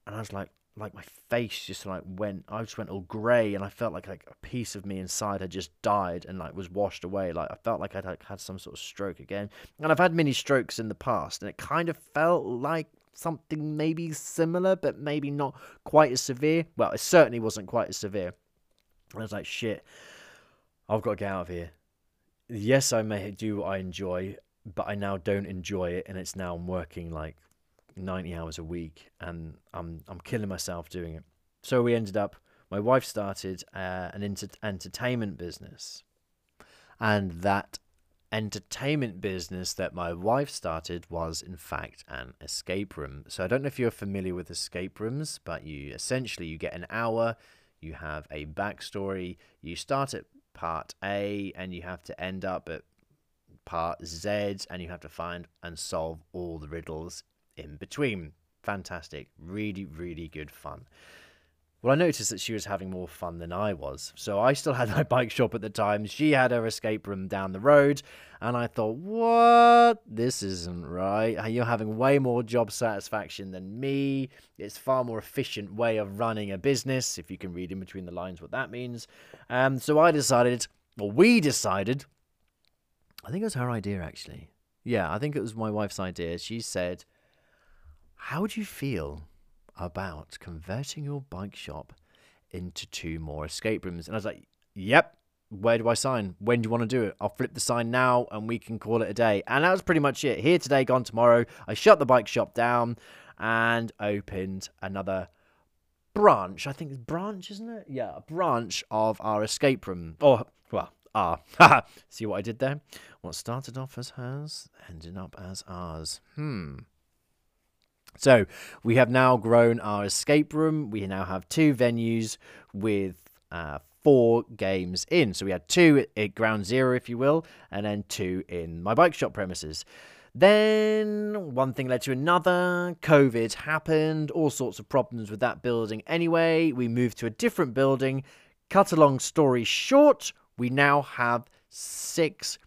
and 0.05 0.15
I 0.15 0.19
was 0.19 0.33
like 0.33 0.49
like 0.75 0.93
my 0.93 1.03
face 1.29 1.65
just 1.65 1.85
like 1.85 2.03
went 2.05 2.45
I 2.49 2.61
just 2.61 2.77
went 2.77 2.89
all 2.89 3.01
grey 3.01 3.55
and 3.55 3.63
I 3.63 3.69
felt 3.69 3.93
like 3.93 4.07
like 4.07 4.25
a 4.29 4.45
piece 4.45 4.75
of 4.75 4.85
me 4.85 4.99
inside 4.99 5.41
had 5.41 5.49
just 5.49 5.71
died 5.81 6.25
and 6.27 6.37
like 6.37 6.55
was 6.55 6.69
washed 6.69 7.03
away. 7.03 7.33
Like 7.33 7.51
I 7.51 7.55
felt 7.55 7.79
like 7.79 7.95
I'd 7.95 8.05
like, 8.05 8.23
had 8.23 8.39
some 8.39 8.59
sort 8.59 8.75
of 8.75 8.79
stroke 8.79 9.19
again. 9.19 9.49
And 9.79 9.91
I've 9.91 9.97
had 9.97 10.13
many 10.13 10.33
strokes 10.33 10.79
in 10.79 10.87
the 10.87 10.95
past 10.95 11.41
and 11.41 11.49
it 11.49 11.57
kind 11.57 11.89
of 11.89 11.97
felt 11.97 12.45
like 12.45 12.87
something 13.13 13.75
maybe 13.75 14.11
similar 14.11 14.75
but 14.75 14.99
maybe 14.99 15.31
not 15.31 15.55
quite 15.83 16.11
as 16.11 16.21
severe. 16.21 16.65
Well 16.77 16.91
it 16.91 16.99
certainly 16.99 17.39
wasn't 17.39 17.67
quite 17.67 17.89
as 17.89 17.97
severe. 17.97 18.33
I 19.15 19.19
was 19.19 19.31
like 19.31 19.45
shit 19.45 19.83
I've 20.89 21.01
got 21.01 21.11
to 21.11 21.15
get 21.17 21.31
out 21.31 21.41
of 21.41 21.47
here. 21.49 21.71
Yes, 22.49 22.93
I 22.93 23.01
may 23.01 23.31
do 23.31 23.57
what 23.57 23.65
I 23.65 23.77
enjoy, 23.77 24.37
but 24.75 24.87
I 24.87 24.95
now 24.95 25.17
don't 25.17 25.45
enjoy 25.45 25.91
it, 25.91 26.05
and 26.07 26.17
it's 26.17 26.35
now 26.35 26.55
I'm 26.55 26.67
working 26.67 27.11
like 27.11 27.35
90 27.95 28.33
hours 28.33 28.57
a 28.57 28.63
week, 28.63 29.09
and 29.19 29.55
I'm 29.73 30.03
I'm 30.07 30.21
killing 30.21 30.47
myself 30.47 30.89
doing 30.89 31.15
it. 31.15 31.23
So 31.63 31.81
we 31.81 31.93
ended 31.95 32.15
up. 32.15 32.37
My 32.69 32.79
wife 32.79 33.05
started 33.05 33.63
uh, 33.73 34.09
an 34.13 34.23
inter- 34.23 34.47
entertainment 34.63 35.37
business, 35.37 36.03
and 36.99 37.31
that 37.41 37.79
entertainment 38.31 39.21
business 39.21 39.73
that 39.73 39.93
my 39.93 40.13
wife 40.13 40.49
started 40.49 41.05
was 41.09 41.41
in 41.41 41.55
fact 41.55 42.03
an 42.07 42.33
escape 42.41 42.97
room. 42.97 43.23
So 43.27 43.43
I 43.43 43.47
don't 43.47 43.61
know 43.61 43.67
if 43.67 43.79
you're 43.79 43.91
familiar 43.91 44.35
with 44.35 44.51
escape 44.51 44.99
rooms, 44.99 45.39
but 45.43 45.65
you 45.65 45.93
essentially 45.93 46.47
you 46.47 46.57
get 46.57 46.73
an 46.73 46.85
hour, 46.89 47.35
you 47.79 47.93
have 47.93 48.27
a 48.29 48.45
backstory, 48.45 49.37
you 49.61 49.75
start 49.75 50.13
at 50.13 50.25
part 50.57 50.93
A 51.03 51.53
and 51.55 51.73
you 51.73 51.83
have 51.83 52.03
to 52.03 52.21
end 52.21 52.43
up 52.43 52.67
at 52.67 52.81
part 53.63 54.05
Z 54.05 54.57
and 54.69 54.81
you 54.81 54.89
have 54.89 54.99
to 55.01 55.09
find 55.09 55.47
and 55.63 55.79
solve 55.79 56.19
all 56.33 56.57
the 56.57 56.67
riddles 56.67 57.23
in 57.55 57.77
between. 57.77 58.33
Fantastic. 58.63 59.29
Really, 59.39 59.85
really 59.85 60.27
good 60.27 60.51
fun. 60.51 60.87
Well, 61.81 61.93
I 61.93 61.95
noticed 61.95 62.31
that 62.31 62.39
she 62.39 62.53
was 62.53 62.65
having 62.65 62.89
more 62.89 63.07
fun 63.07 63.37
than 63.37 63.53
I 63.53 63.73
was. 63.73 64.11
So 64.15 64.39
I 64.39 64.53
still 64.53 64.73
had 64.73 64.89
my 64.95 65.03
bike 65.03 65.31
shop 65.31 65.53
at 65.53 65.61
the 65.61 65.69
time. 65.69 66.05
She 66.05 66.31
had 66.31 66.51
her 66.51 66.65
escape 66.65 67.07
room 67.07 67.27
down 67.27 67.51
the 67.51 67.59
road. 67.59 68.01
And 68.41 68.55
I 68.55 68.67
thought, 68.67 68.95
what? 68.97 70.01
This 70.05 70.43
isn't 70.43 70.85
right. 70.85 71.49
You're 71.51 71.65
having 71.65 71.97
way 71.97 72.19
more 72.19 72.43
job 72.43 72.71
satisfaction 72.71 73.51
than 73.51 73.79
me. 73.79 74.29
It's 74.57 74.77
far 74.77 75.03
more 75.03 75.17
efficient 75.17 75.73
way 75.73 75.97
of 75.97 76.19
running 76.19 76.51
a 76.51 76.57
business, 76.57 77.17
if 77.17 77.31
you 77.31 77.37
can 77.37 77.53
read 77.53 77.71
in 77.71 77.79
between 77.79 78.05
the 78.05 78.11
lines 78.11 78.41
what 78.41 78.51
that 78.51 78.69
means. 78.69 79.07
Um, 79.49 79.79
so 79.79 79.99
I 79.99 80.11
decided, 80.11 80.67
or 80.99 81.11
we 81.11 81.39
decided, 81.39 82.05
I 83.25 83.31
think 83.31 83.41
it 83.41 83.45
was 83.45 83.55
her 83.55 83.69
idea 83.71 84.01
actually. 84.01 84.49
Yeah, 84.83 85.11
I 85.11 85.19
think 85.19 85.35
it 85.35 85.41
was 85.41 85.55
my 85.55 85.69
wife's 85.69 85.99
idea. 85.99 86.37
She 86.37 86.61
said, 86.61 87.05
How 88.15 88.41
would 88.41 88.55
you 88.55 88.65
feel 88.65 89.27
about 89.77 90.37
converting 90.39 91.03
your 91.03 91.21
bike 91.21 91.55
shop 91.55 91.93
into 92.51 92.87
two 92.87 93.19
more 93.19 93.45
escape 93.45 93.85
rooms. 93.85 94.07
And 94.07 94.15
I 94.15 94.17
was 94.17 94.25
like, 94.25 94.47
yep. 94.73 95.13
Where 95.49 95.77
do 95.77 95.87
I 95.87 95.93
sign? 95.93 96.35
When 96.39 96.61
do 96.61 96.67
you 96.67 96.71
want 96.71 96.81
to 96.81 96.87
do 96.87 97.03
it? 97.03 97.15
I'll 97.21 97.29
flip 97.29 97.53
the 97.53 97.61
sign 97.61 97.89
now 97.89 98.27
and 98.31 98.49
we 98.49 98.59
can 98.59 98.79
call 98.79 99.01
it 99.01 99.09
a 99.09 99.13
day. 99.13 99.43
And 99.47 99.63
that 99.63 99.71
was 99.71 99.81
pretty 99.81 100.01
much 100.01 100.25
it. 100.25 100.39
Here 100.39 100.59
today, 100.59 100.83
gone 100.83 101.05
tomorrow. 101.05 101.45
I 101.65 101.73
shut 101.73 101.99
the 101.99 102.05
bike 102.05 102.27
shop 102.27 102.53
down 102.53 102.97
and 103.39 103.91
opened 103.97 104.67
another 104.81 105.29
branch. 106.13 106.67
I 106.67 106.73
think 106.73 106.91
it's 106.91 106.99
branch, 106.99 107.49
isn't 107.51 107.69
it? 107.69 107.85
Yeah, 107.87 108.11
a 108.17 108.21
branch 108.21 108.83
of 108.91 109.21
our 109.21 109.41
escape 109.41 109.87
room. 109.87 110.17
Or, 110.19 110.45
well, 110.69 110.91
ah. 111.15 111.39
See 112.09 112.25
what 112.25 112.37
I 112.37 112.41
did 112.41 112.59
there? 112.59 112.81
What 113.21 113.35
started 113.35 113.77
off 113.77 113.97
as 113.97 114.11
hers 114.11 114.67
ended 114.89 115.17
up 115.17 115.35
as 115.39 115.63
ours. 115.67 116.19
Hmm. 116.35 116.79
So 118.17 118.45
we 118.83 118.95
have 118.95 119.09
now 119.09 119.37
grown 119.37 119.79
our 119.79 120.05
escape 120.05 120.53
room. 120.53 120.89
We 120.89 121.05
now 121.07 121.25
have 121.25 121.47
two 121.49 121.73
venues 121.73 122.37
with 122.73 123.15
uh, 123.51 123.79
four 124.03 124.43
games 124.55 125.05
in. 125.09 125.33
So 125.33 125.45
we 125.45 125.51
had 125.51 125.67
two 125.67 126.05
at 126.15 126.35
Ground 126.35 126.65
Zero, 126.65 126.95
if 126.95 127.07
you 127.09 127.17
will, 127.17 127.45
and 127.71 127.85
then 127.85 128.03
two 128.09 128.43
in 128.47 128.83
my 128.83 128.93
bike 128.93 129.13
shop 129.13 129.33
premises. 129.33 129.85
Then 130.33 131.55
one 131.55 131.73
thing 131.73 131.87
led 131.87 132.03
to 132.03 132.11
another. 132.11 132.95
COVID 133.01 133.53
happened, 133.53 134.29
all 134.31 134.49
sorts 134.49 134.77
of 134.77 134.87
problems 134.87 135.31
with 135.31 135.39
that 135.39 135.63
building 135.63 136.03
anyway. 136.05 136.71
We 136.71 136.87
moved 136.87 137.17
to 137.19 137.25
a 137.25 137.31
different 137.31 137.73
building. 137.73 138.23
Cut 138.69 138.91
a 138.91 138.95
long 138.95 139.19
story 139.19 139.63
short, 139.63 140.33
we 140.57 140.69
now 140.69 141.01
have 141.03 141.45
six 141.69 142.57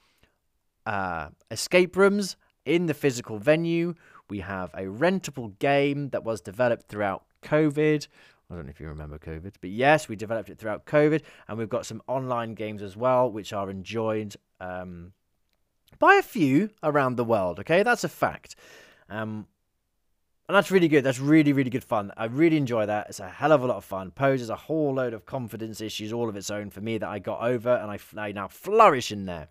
uh, 0.86 1.28
escape 1.50 1.96
rooms 1.96 2.36
in 2.64 2.86
the 2.86 2.94
physical 2.94 3.38
venue. 3.38 3.94
We 4.28 4.40
have 4.40 4.72
a 4.74 4.84
rentable 4.84 5.58
game 5.58 6.10
that 6.10 6.24
was 6.24 6.40
developed 6.40 6.88
throughout 6.88 7.24
COVID. 7.42 8.06
I 8.50 8.54
don't 8.54 8.64
know 8.64 8.70
if 8.70 8.80
you 8.80 8.88
remember 8.88 9.18
COVID, 9.18 9.54
but 9.60 9.70
yes, 9.70 10.08
we 10.08 10.16
developed 10.16 10.50
it 10.50 10.58
throughout 10.58 10.84
COVID, 10.84 11.22
and 11.46 11.56
we've 11.56 11.68
got 11.68 11.86
some 11.86 12.02
online 12.08 12.54
games 12.54 12.82
as 12.82 12.96
well, 12.96 13.30
which 13.30 13.52
are 13.52 13.70
enjoyed 13.70 14.34
um, 14.60 15.12
by 15.98 16.14
a 16.14 16.22
few 16.22 16.70
around 16.82 17.16
the 17.16 17.24
world. 17.24 17.60
Okay, 17.60 17.82
that's 17.82 18.02
a 18.02 18.08
fact. 18.08 18.56
Um, 19.08 19.46
and 20.48 20.56
that's 20.56 20.72
really 20.72 20.88
good. 20.88 21.04
That's 21.04 21.20
really, 21.20 21.52
really 21.52 21.70
good 21.70 21.84
fun. 21.84 22.12
I 22.16 22.24
really 22.24 22.56
enjoy 22.56 22.86
that. 22.86 23.06
It's 23.08 23.20
a 23.20 23.28
hell 23.28 23.52
of 23.52 23.62
a 23.62 23.66
lot 23.68 23.76
of 23.76 23.84
fun. 23.84 24.10
Poses 24.10 24.50
a 24.50 24.56
whole 24.56 24.94
load 24.94 25.14
of 25.14 25.24
confidence 25.24 25.80
issues 25.80 26.12
all 26.12 26.28
of 26.28 26.34
its 26.34 26.50
own 26.50 26.70
for 26.70 26.80
me 26.80 26.98
that 26.98 27.08
I 27.08 27.20
got 27.20 27.40
over, 27.40 27.72
and 27.72 27.88
I, 27.88 28.00
I 28.16 28.32
now 28.32 28.48
flourish 28.48 29.12
in 29.12 29.26
there. 29.26 29.46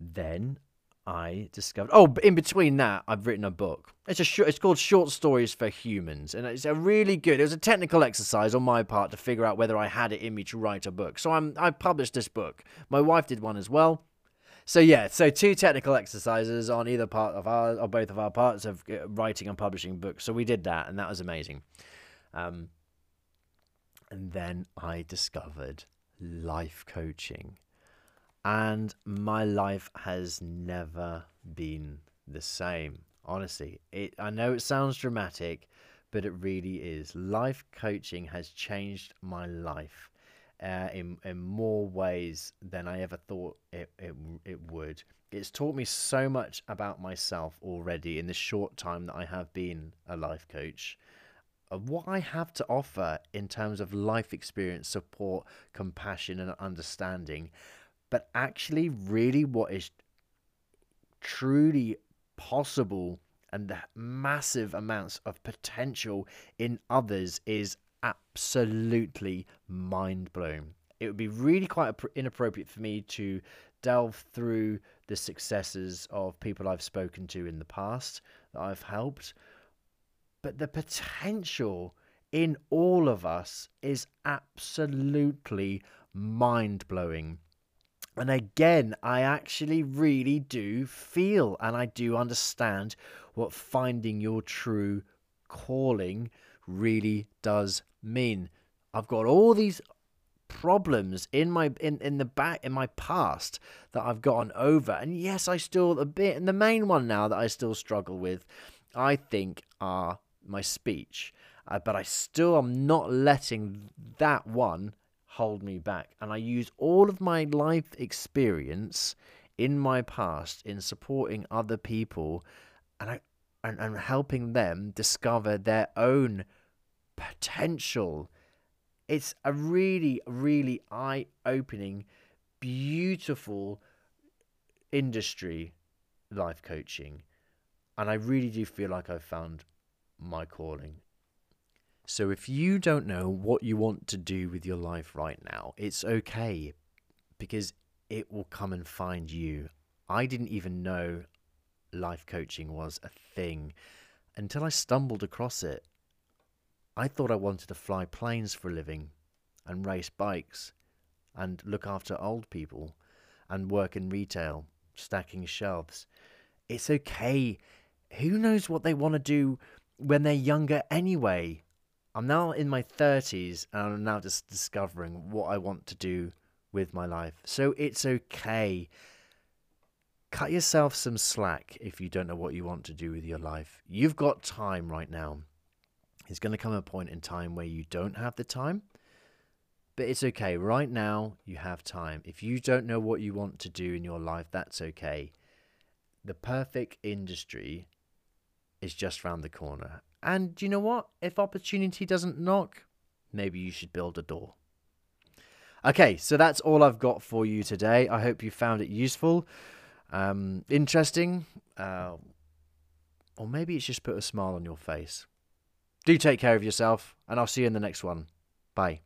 Then 0.00 0.58
I 1.06 1.48
discovered. 1.52 1.90
Oh, 1.92 2.12
in 2.22 2.34
between 2.34 2.78
that, 2.78 3.04
I've 3.06 3.26
written 3.26 3.44
a 3.44 3.50
book. 3.50 3.92
It's 4.08 4.18
a 4.18 4.24
short, 4.24 4.48
it's 4.48 4.58
called 4.58 4.78
Short 4.78 5.10
Stories 5.10 5.54
for 5.54 5.68
Humans, 5.68 6.34
and 6.34 6.46
it's 6.46 6.64
a 6.64 6.74
really 6.74 7.16
good. 7.16 7.38
It 7.38 7.44
was 7.44 7.52
a 7.52 7.58
technical 7.58 8.02
exercise 8.02 8.54
on 8.54 8.64
my 8.64 8.82
part 8.82 9.12
to 9.12 9.16
figure 9.16 9.44
out 9.44 9.56
whether 9.56 9.76
I 9.76 9.86
had 9.86 10.12
it 10.12 10.20
in 10.20 10.34
me 10.34 10.42
to 10.44 10.58
write 10.58 10.84
a 10.84 10.90
book. 10.90 11.18
So 11.18 11.30
I'm 11.30 11.54
I 11.56 11.70
published 11.70 12.14
this 12.14 12.28
book. 12.28 12.64
My 12.90 13.00
wife 13.00 13.26
did 13.26 13.40
one 13.40 13.56
as 13.56 13.70
well. 13.70 14.02
So 14.64 14.80
yeah, 14.80 15.06
so 15.06 15.30
two 15.30 15.54
technical 15.54 15.94
exercises 15.94 16.68
on 16.68 16.88
either 16.88 17.06
part 17.06 17.36
of 17.36 17.46
our 17.46 17.76
or 17.76 17.86
both 17.86 18.10
of 18.10 18.18
our 18.18 18.32
parts 18.32 18.64
of 18.64 18.82
uh, 18.90 19.06
writing 19.08 19.48
and 19.48 19.56
publishing 19.56 19.98
books. 19.98 20.24
So 20.24 20.32
we 20.32 20.44
did 20.44 20.64
that, 20.64 20.88
and 20.88 20.98
that 20.98 21.08
was 21.08 21.20
amazing. 21.20 21.62
Um, 22.34 22.70
and 24.10 24.32
then 24.32 24.66
I 24.76 25.04
discovered 25.06 25.84
life 26.20 26.84
coaching 26.86 27.58
and 28.46 28.94
my 29.04 29.42
life 29.42 29.90
has 29.96 30.40
never 30.40 31.24
been 31.56 31.98
the 32.28 32.40
same. 32.40 32.96
Honestly, 33.24 33.80
it 33.90 34.14
I 34.20 34.30
know 34.30 34.52
it 34.52 34.62
sounds 34.62 34.96
dramatic, 34.96 35.68
but 36.12 36.24
it 36.24 36.30
really 36.30 36.76
is. 36.76 37.12
Life 37.16 37.64
coaching 37.72 38.24
has 38.26 38.50
changed 38.50 39.14
my 39.20 39.46
life 39.46 40.10
uh, 40.62 40.88
in 40.94 41.18
in 41.24 41.38
more 41.38 41.88
ways 41.88 42.52
than 42.62 42.86
I 42.86 43.00
ever 43.00 43.16
thought 43.16 43.58
it, 43.72 43.90
it 43.98 44.14
it 44.44 44.70
would. 44.70 45.02
It's 45.32 45.50
taught 45.50 45.74
me 45.74 45.84
so 45.84 46.28
much 46.28 46.62
about 46.68 47.02
myself 47.02 47.58
already 47.62 48.20
in 48.20 48.28
the 48.28 48.32
short 48.32 48.76
time 48.76 49.06
that 49.06 49.16
I 49.16 49.24
have 49.24 49.52
been 49.54 49.92
a 50.06 50.16
life 50.16 50.46
coach. 50.46 50.96
Of 51.68 51.90
what 51.90 52.06
I 52.06 52.20
have 52.20 52.52
to 52.54 52.66
offer 52.68 53.18
in 53.32 53.48
terms 53.48 53.80
of 53.80 53.92
life 53.92 54.32
experience, 54.32 54.86
support, 54.86 55.44
compassion, 55.72 56.38
and 56.38 56.54
understanding 56.60 57.50
but 58.10 58.28
actually, 58.34 58.88
really, 58.88 59.44
what 59.44 59.72
is 59.72 59.90
truly 61.20 61.96
possible 62.36 63.18
and 63.52 63.68
the 63.68 63.78
massive 63.94 64.74
amounts 64.74 65.20
of 65.24 65.42
potential 65.42 66.28
in 66.58 66.78
others 66.90 67.40
is 67.46 67.76
absolutely 68.02 69.46
mind 69.68 70.32
blowing. 70.32 70.74
It 71.00 71.06
would 71.06 71.16
be 71.16 71.28
really 71.28 71.66
quite 71.66 71.94
inappropriate 72.14 72.68
for 72.68 72.80
me 72.80 73.02
to 73.02 73.40
delve 73.82 74.24
through 74.32 74.78
the 75.06 75.16
successes 75.16 76.06
of 76.10 76.38
people 76.40 76.68
I've 76.68 76.82
spoken 76.82 77.26
to 77.28 77.46
in 77.46 77.58
the 77.58 77.64
past 77.64 78.22
that 78.52 78.60
I've 78.60 78.82
helped, 78.82 79.34
but 80.42 80.58
the 80.58 80.68
potential 80.68 81.94
in 82.32 82.56
all 82.70 83.08
of 83.08 83.24
us 83.24 83.68
is 83.82 84.06
absolutely 84.24 85.82
mind 86.12 86.86
blowing. 86.88 87.38
And 88.16 88.30
again, 88.30 88.94
I 89.02 89.20
actually 89.20 89.82
really 89.82 90.40
do 90.40 90.86
feel 90.86 91.56
and 91.60 91.76
I 91.76 91.86
do 91.86 92.16
understand 92.16 92.96
what 93.34 93.52
finding 93.52 94.20
your 94.20 94.40
true 94.40 95.02
calling 95.48 96.30
really 96.66 97.26
does 97.42 97.82
mean. 98.02 98.48
I've 98.94 99.06
got 99.06 99.26
all 99.26 99.52
these 99.52 99.82
problems 100.48 101.28
in 101.32 101.50
my 101.50 101.72
in, 101.80 101.98
in 101.98 102.16
the 102.18 102.24
back 102.24 102.64
in 102.64 102.72
my 102.72 102.86
past 102.86 103.58
that 103.92 104.02
I've 104.02 104.22
gotten 104.22 104.52
over. 104.54 104.92
And 104.92 105.16
yes, 105.16 105.48
I 105.48 105.58
still 105.58 105.98
a 105.98 106.06
bit 106.06 106.36
and 106.36 106.48
the 106.48 106.52
main 106.52 106.88
one 106.88 107.06
now 107.06 107.28
that 107.28 107.38
I 107.38 107.46
still 107.48 107.74
struggle 107.74 108.18
with, 108.18 108.46
I 108.94 109.16
think, 109.16 109.62
are 109.80 110.18
my 110.46 110.62
speech. 110.62 111.34
Uh, 111.68 111.80
but 111.80 111.96
I 111.96 112.02
still 112.02 112.56
am 112.56 112.86
not 112.86 113.12
letting 113.12 113.90
that 114.18 114.46
one 114.46 114.94
hold 115.36 115.62
me 115.62 115.78
back. 115.78 116.16
And 116.20 116.32
I 116.32 116.38
use 116.38 116.70
all 116.78 117.10
of 117.10 117.20
my 117.20 117.44
life 117.44 117.94
experience 117.98 119.14
in 119.58 119.78
my 119.78 120.00
past 120.02 120.64
in 120.64 120.80
supporting 120.80 121.44
other 121.50 121.76
people 121.76 122.44
and 122.98 123.10
I 123.10 123.20
and, 123.62 123.78
and 123.78 123.98
helping 123.98 124.52
them 124.52 124.92
discover 124.94 125.58
their 125.58 125.88
own 125.96 126.44
potential. 127.16 128.30
It's 129.08 129.34
a 129.44 129.52
really, 129.52 130.20
really 130.26 130.80
eye 130.90 131.26
opening, 131.44 132.04
beautiful 132.60 133.80
industry, 134.92 135.72
life 136.30 136.62
coaching. 136.62 137.22
And 137.98 138.08
I 138.08 138.14
really 138.14 138.50
do 138.50 138.64
feel 138.64 138.90
like 138.90 139.10
I've 139.10 139.22
found 139.22 139.64
my 140.18 140.44
calling. 140.44 140.96
So 142.08 142.30
if 142.30 142.48
you 142.48 142.78
don't 142.78 143.04
know 143.04 143.28
what 143.28 143.64
you 143.64 143.76
want 143.76 144.06
to 144.06 144.16
do 144.16 144.48
with 144.48 144.64
your 144.64 144.76
life 144.76 145.16
right 145.16 145.40
now, 145.52 145.74
it's 145.76 146.04
okay 146.04 146.72
because 147.36 147.72
it 148.08 148.30
will 148.30 148.44
come 148.44 148.72
and 148.72 148.86
find 148.86 149.28
you. 149.28 149.68
I 150.08 150.26
didn't 150.26 150.48
even 150.48 150.84
know 150.84 151.24
life 151.92 152.24
coaching 152.24 152.72
was 152.72 153.00
a 153.02 153.08
thing 153.34 153.74
until 154.36 154.62
I 154.62 154.68
stumbled 154.68 155.24
across 155.24 155.64
it. 155.64 155.84
I 156.96 157.08
thought 157.08 157.32
I 157.32 157.36
wanted 157.36 157.66
to 157.68 157.74
fly 157.74 158.04
planes 158.04 158.54
for 158.54 158.70
a 158.70 158.74
living 158.74 159.10
and 159.66 159.84
race 159.84 160.08
bikes 160.08 160.72
and 161.34 161.60
look 161.66 161.88
after 161.88 162.20
old 162.20 162.48
people 162.50 162.94
and 163.50 163.68
work 163.68 163.96
in 163.96 164.10
retail, 164.10 164.64
stacking 164.94 165.44
shelves. 165.44 166.06
It's 166.68 166.88
okay. 166.88 167.58
Who 168.12 168.38
knows 168.38 168.68
what 168.68 168.84
they 168.84 168.94
want 168.94 169.14
to 169.14 169.18
do 169.18 169.58
when 169.96 170.22
they're 170.22 170.32
younger 170.32 170.84
anyway? 170.88 171.64
I'm 172.16 172.26
now 172.26 172.52
in 172.52 172.70
my 172.70 172.82
30s 172.82 173.66
and 173.74 173.82
I'm 173.82 174.02
now 174.04 174.20
just 174.20 174.48
discovering 174.48 175.30
what 175.30 175.50
I 175.50 175.58
want 175.58 175.84
to 175.88 175.94
do 175.94 176.32
with 176.72 176.94
my 176.94 177.04
life. 177.04 177.34
So 177.44 177.74
it's 177.76 178.06
okay. 178.06 178.88
Cut 180.30 180.50
yourself 180.50 180.94
some 180.94 181.18
slack 181.18 181.76
if 181.78 182.00
you 182.00 182.08
don't 182.08 182.26
know 182.26 182.34
what 182.34 182.54
you 182.54 182.64
want 182.64 182.84
to 182.84 182.94
do 182.94 183.10
with 183.10 183.26
your 183.26 183.38
life. 183.38 183.82
You've 183.86 184.16
got 184.16 184.42
time 184.42 184.88
right 184.88 185.10
now. 185.10 185.40
There's 186.26 186.38
going 186.38 186.52
to 186.52 186.58
come 186.58 186.72
a 186.72 186.80
point 186.80 187.10
in 187.10 187.20
time 187.20 187.54
where 187.54 187.66
you 187.66 187.84
don't 187.90 188.16
have 188.16 188.34
the 188.36 188.44
time, 188.44 188.80
but 189.94 190.06
it's 190.06 190.24
okay. 190.24 190.56
Right 190.56 190.90
now, 190.90 191.34
you 191.44 191.56
have 191.56 191.84
time. 191.84 192.22
If 192.24 192.42
you 192.42 192.60
don't 192.60 192.86
know 192.86 192.98
what 192.98 193.20
you 193.20 193.34
want 193.34 193.58
to 193.58 193.68
do 193.68 193.92
in 193.92 194.04
your 194.04 194.18
life, 194.18 194.46
that's 194.50 194.80
okay. 194.80 195.32
The 196.24 196.32
perfect 196.32 196.96
industry 197.02 197.88
is 198.80 198.94
just 198.94 199.22
round 199.22 199.44
the 199.44 199.50
corner. 199.50 200.00
And 200.26 200.60
you 200.60 200.68
know 200.68 200.80
what? 200.80 201.06
If 201.22 201.38
opportunity 201.38 202.04
doesn't 202.04 202.36
knock, 202.36 202.82
maybe 203.32 203.60
you 203.60 203.70
should 203.70 203.92
build 203.92 204.18
a 204.18 204.22
door. 204.22 204.54
Okay, 205.84 206.16
so 206.16 206.36
that's 206.36 206.58
all 206.60 206.82
I've 206.82 206.98
got 206.98 207.22
for 207.22 207.46
you 207.46 207.62
today. 207.62 208.08
I 208.08 208.20
hope 208.20 208.42
you 208.42 208.50
found 208.50 208.82
it 208.82 208.88
useful, 208.88 209.46
um, 210.12 210.64
interesting, 210.68 211.46
uh, 211.76 212.16
or 213.36 213.46
maybe 213.46 213.76
it's 213.76 213.86
just 213.86 214.02
put 214.02 214.16
a 214.16 214.22
smile 214.22 214.54
on 214.54 214.64
your 214.64 214.76
face. 214.76 215.26
Do 216.04 216.18
take 216.18 216.40
care 216.40 216.56
of 216.56 216.64
yourself, 216.64 217.14
and 217.28 217.38
I'll 217.38 217.46
see 217.46 217.60
you 217.60 217.68
in 217.68 217.72
the 217.72 217.80
next 217.80 218.02
one. 218.02 218.26
Bye. 218.74 219.02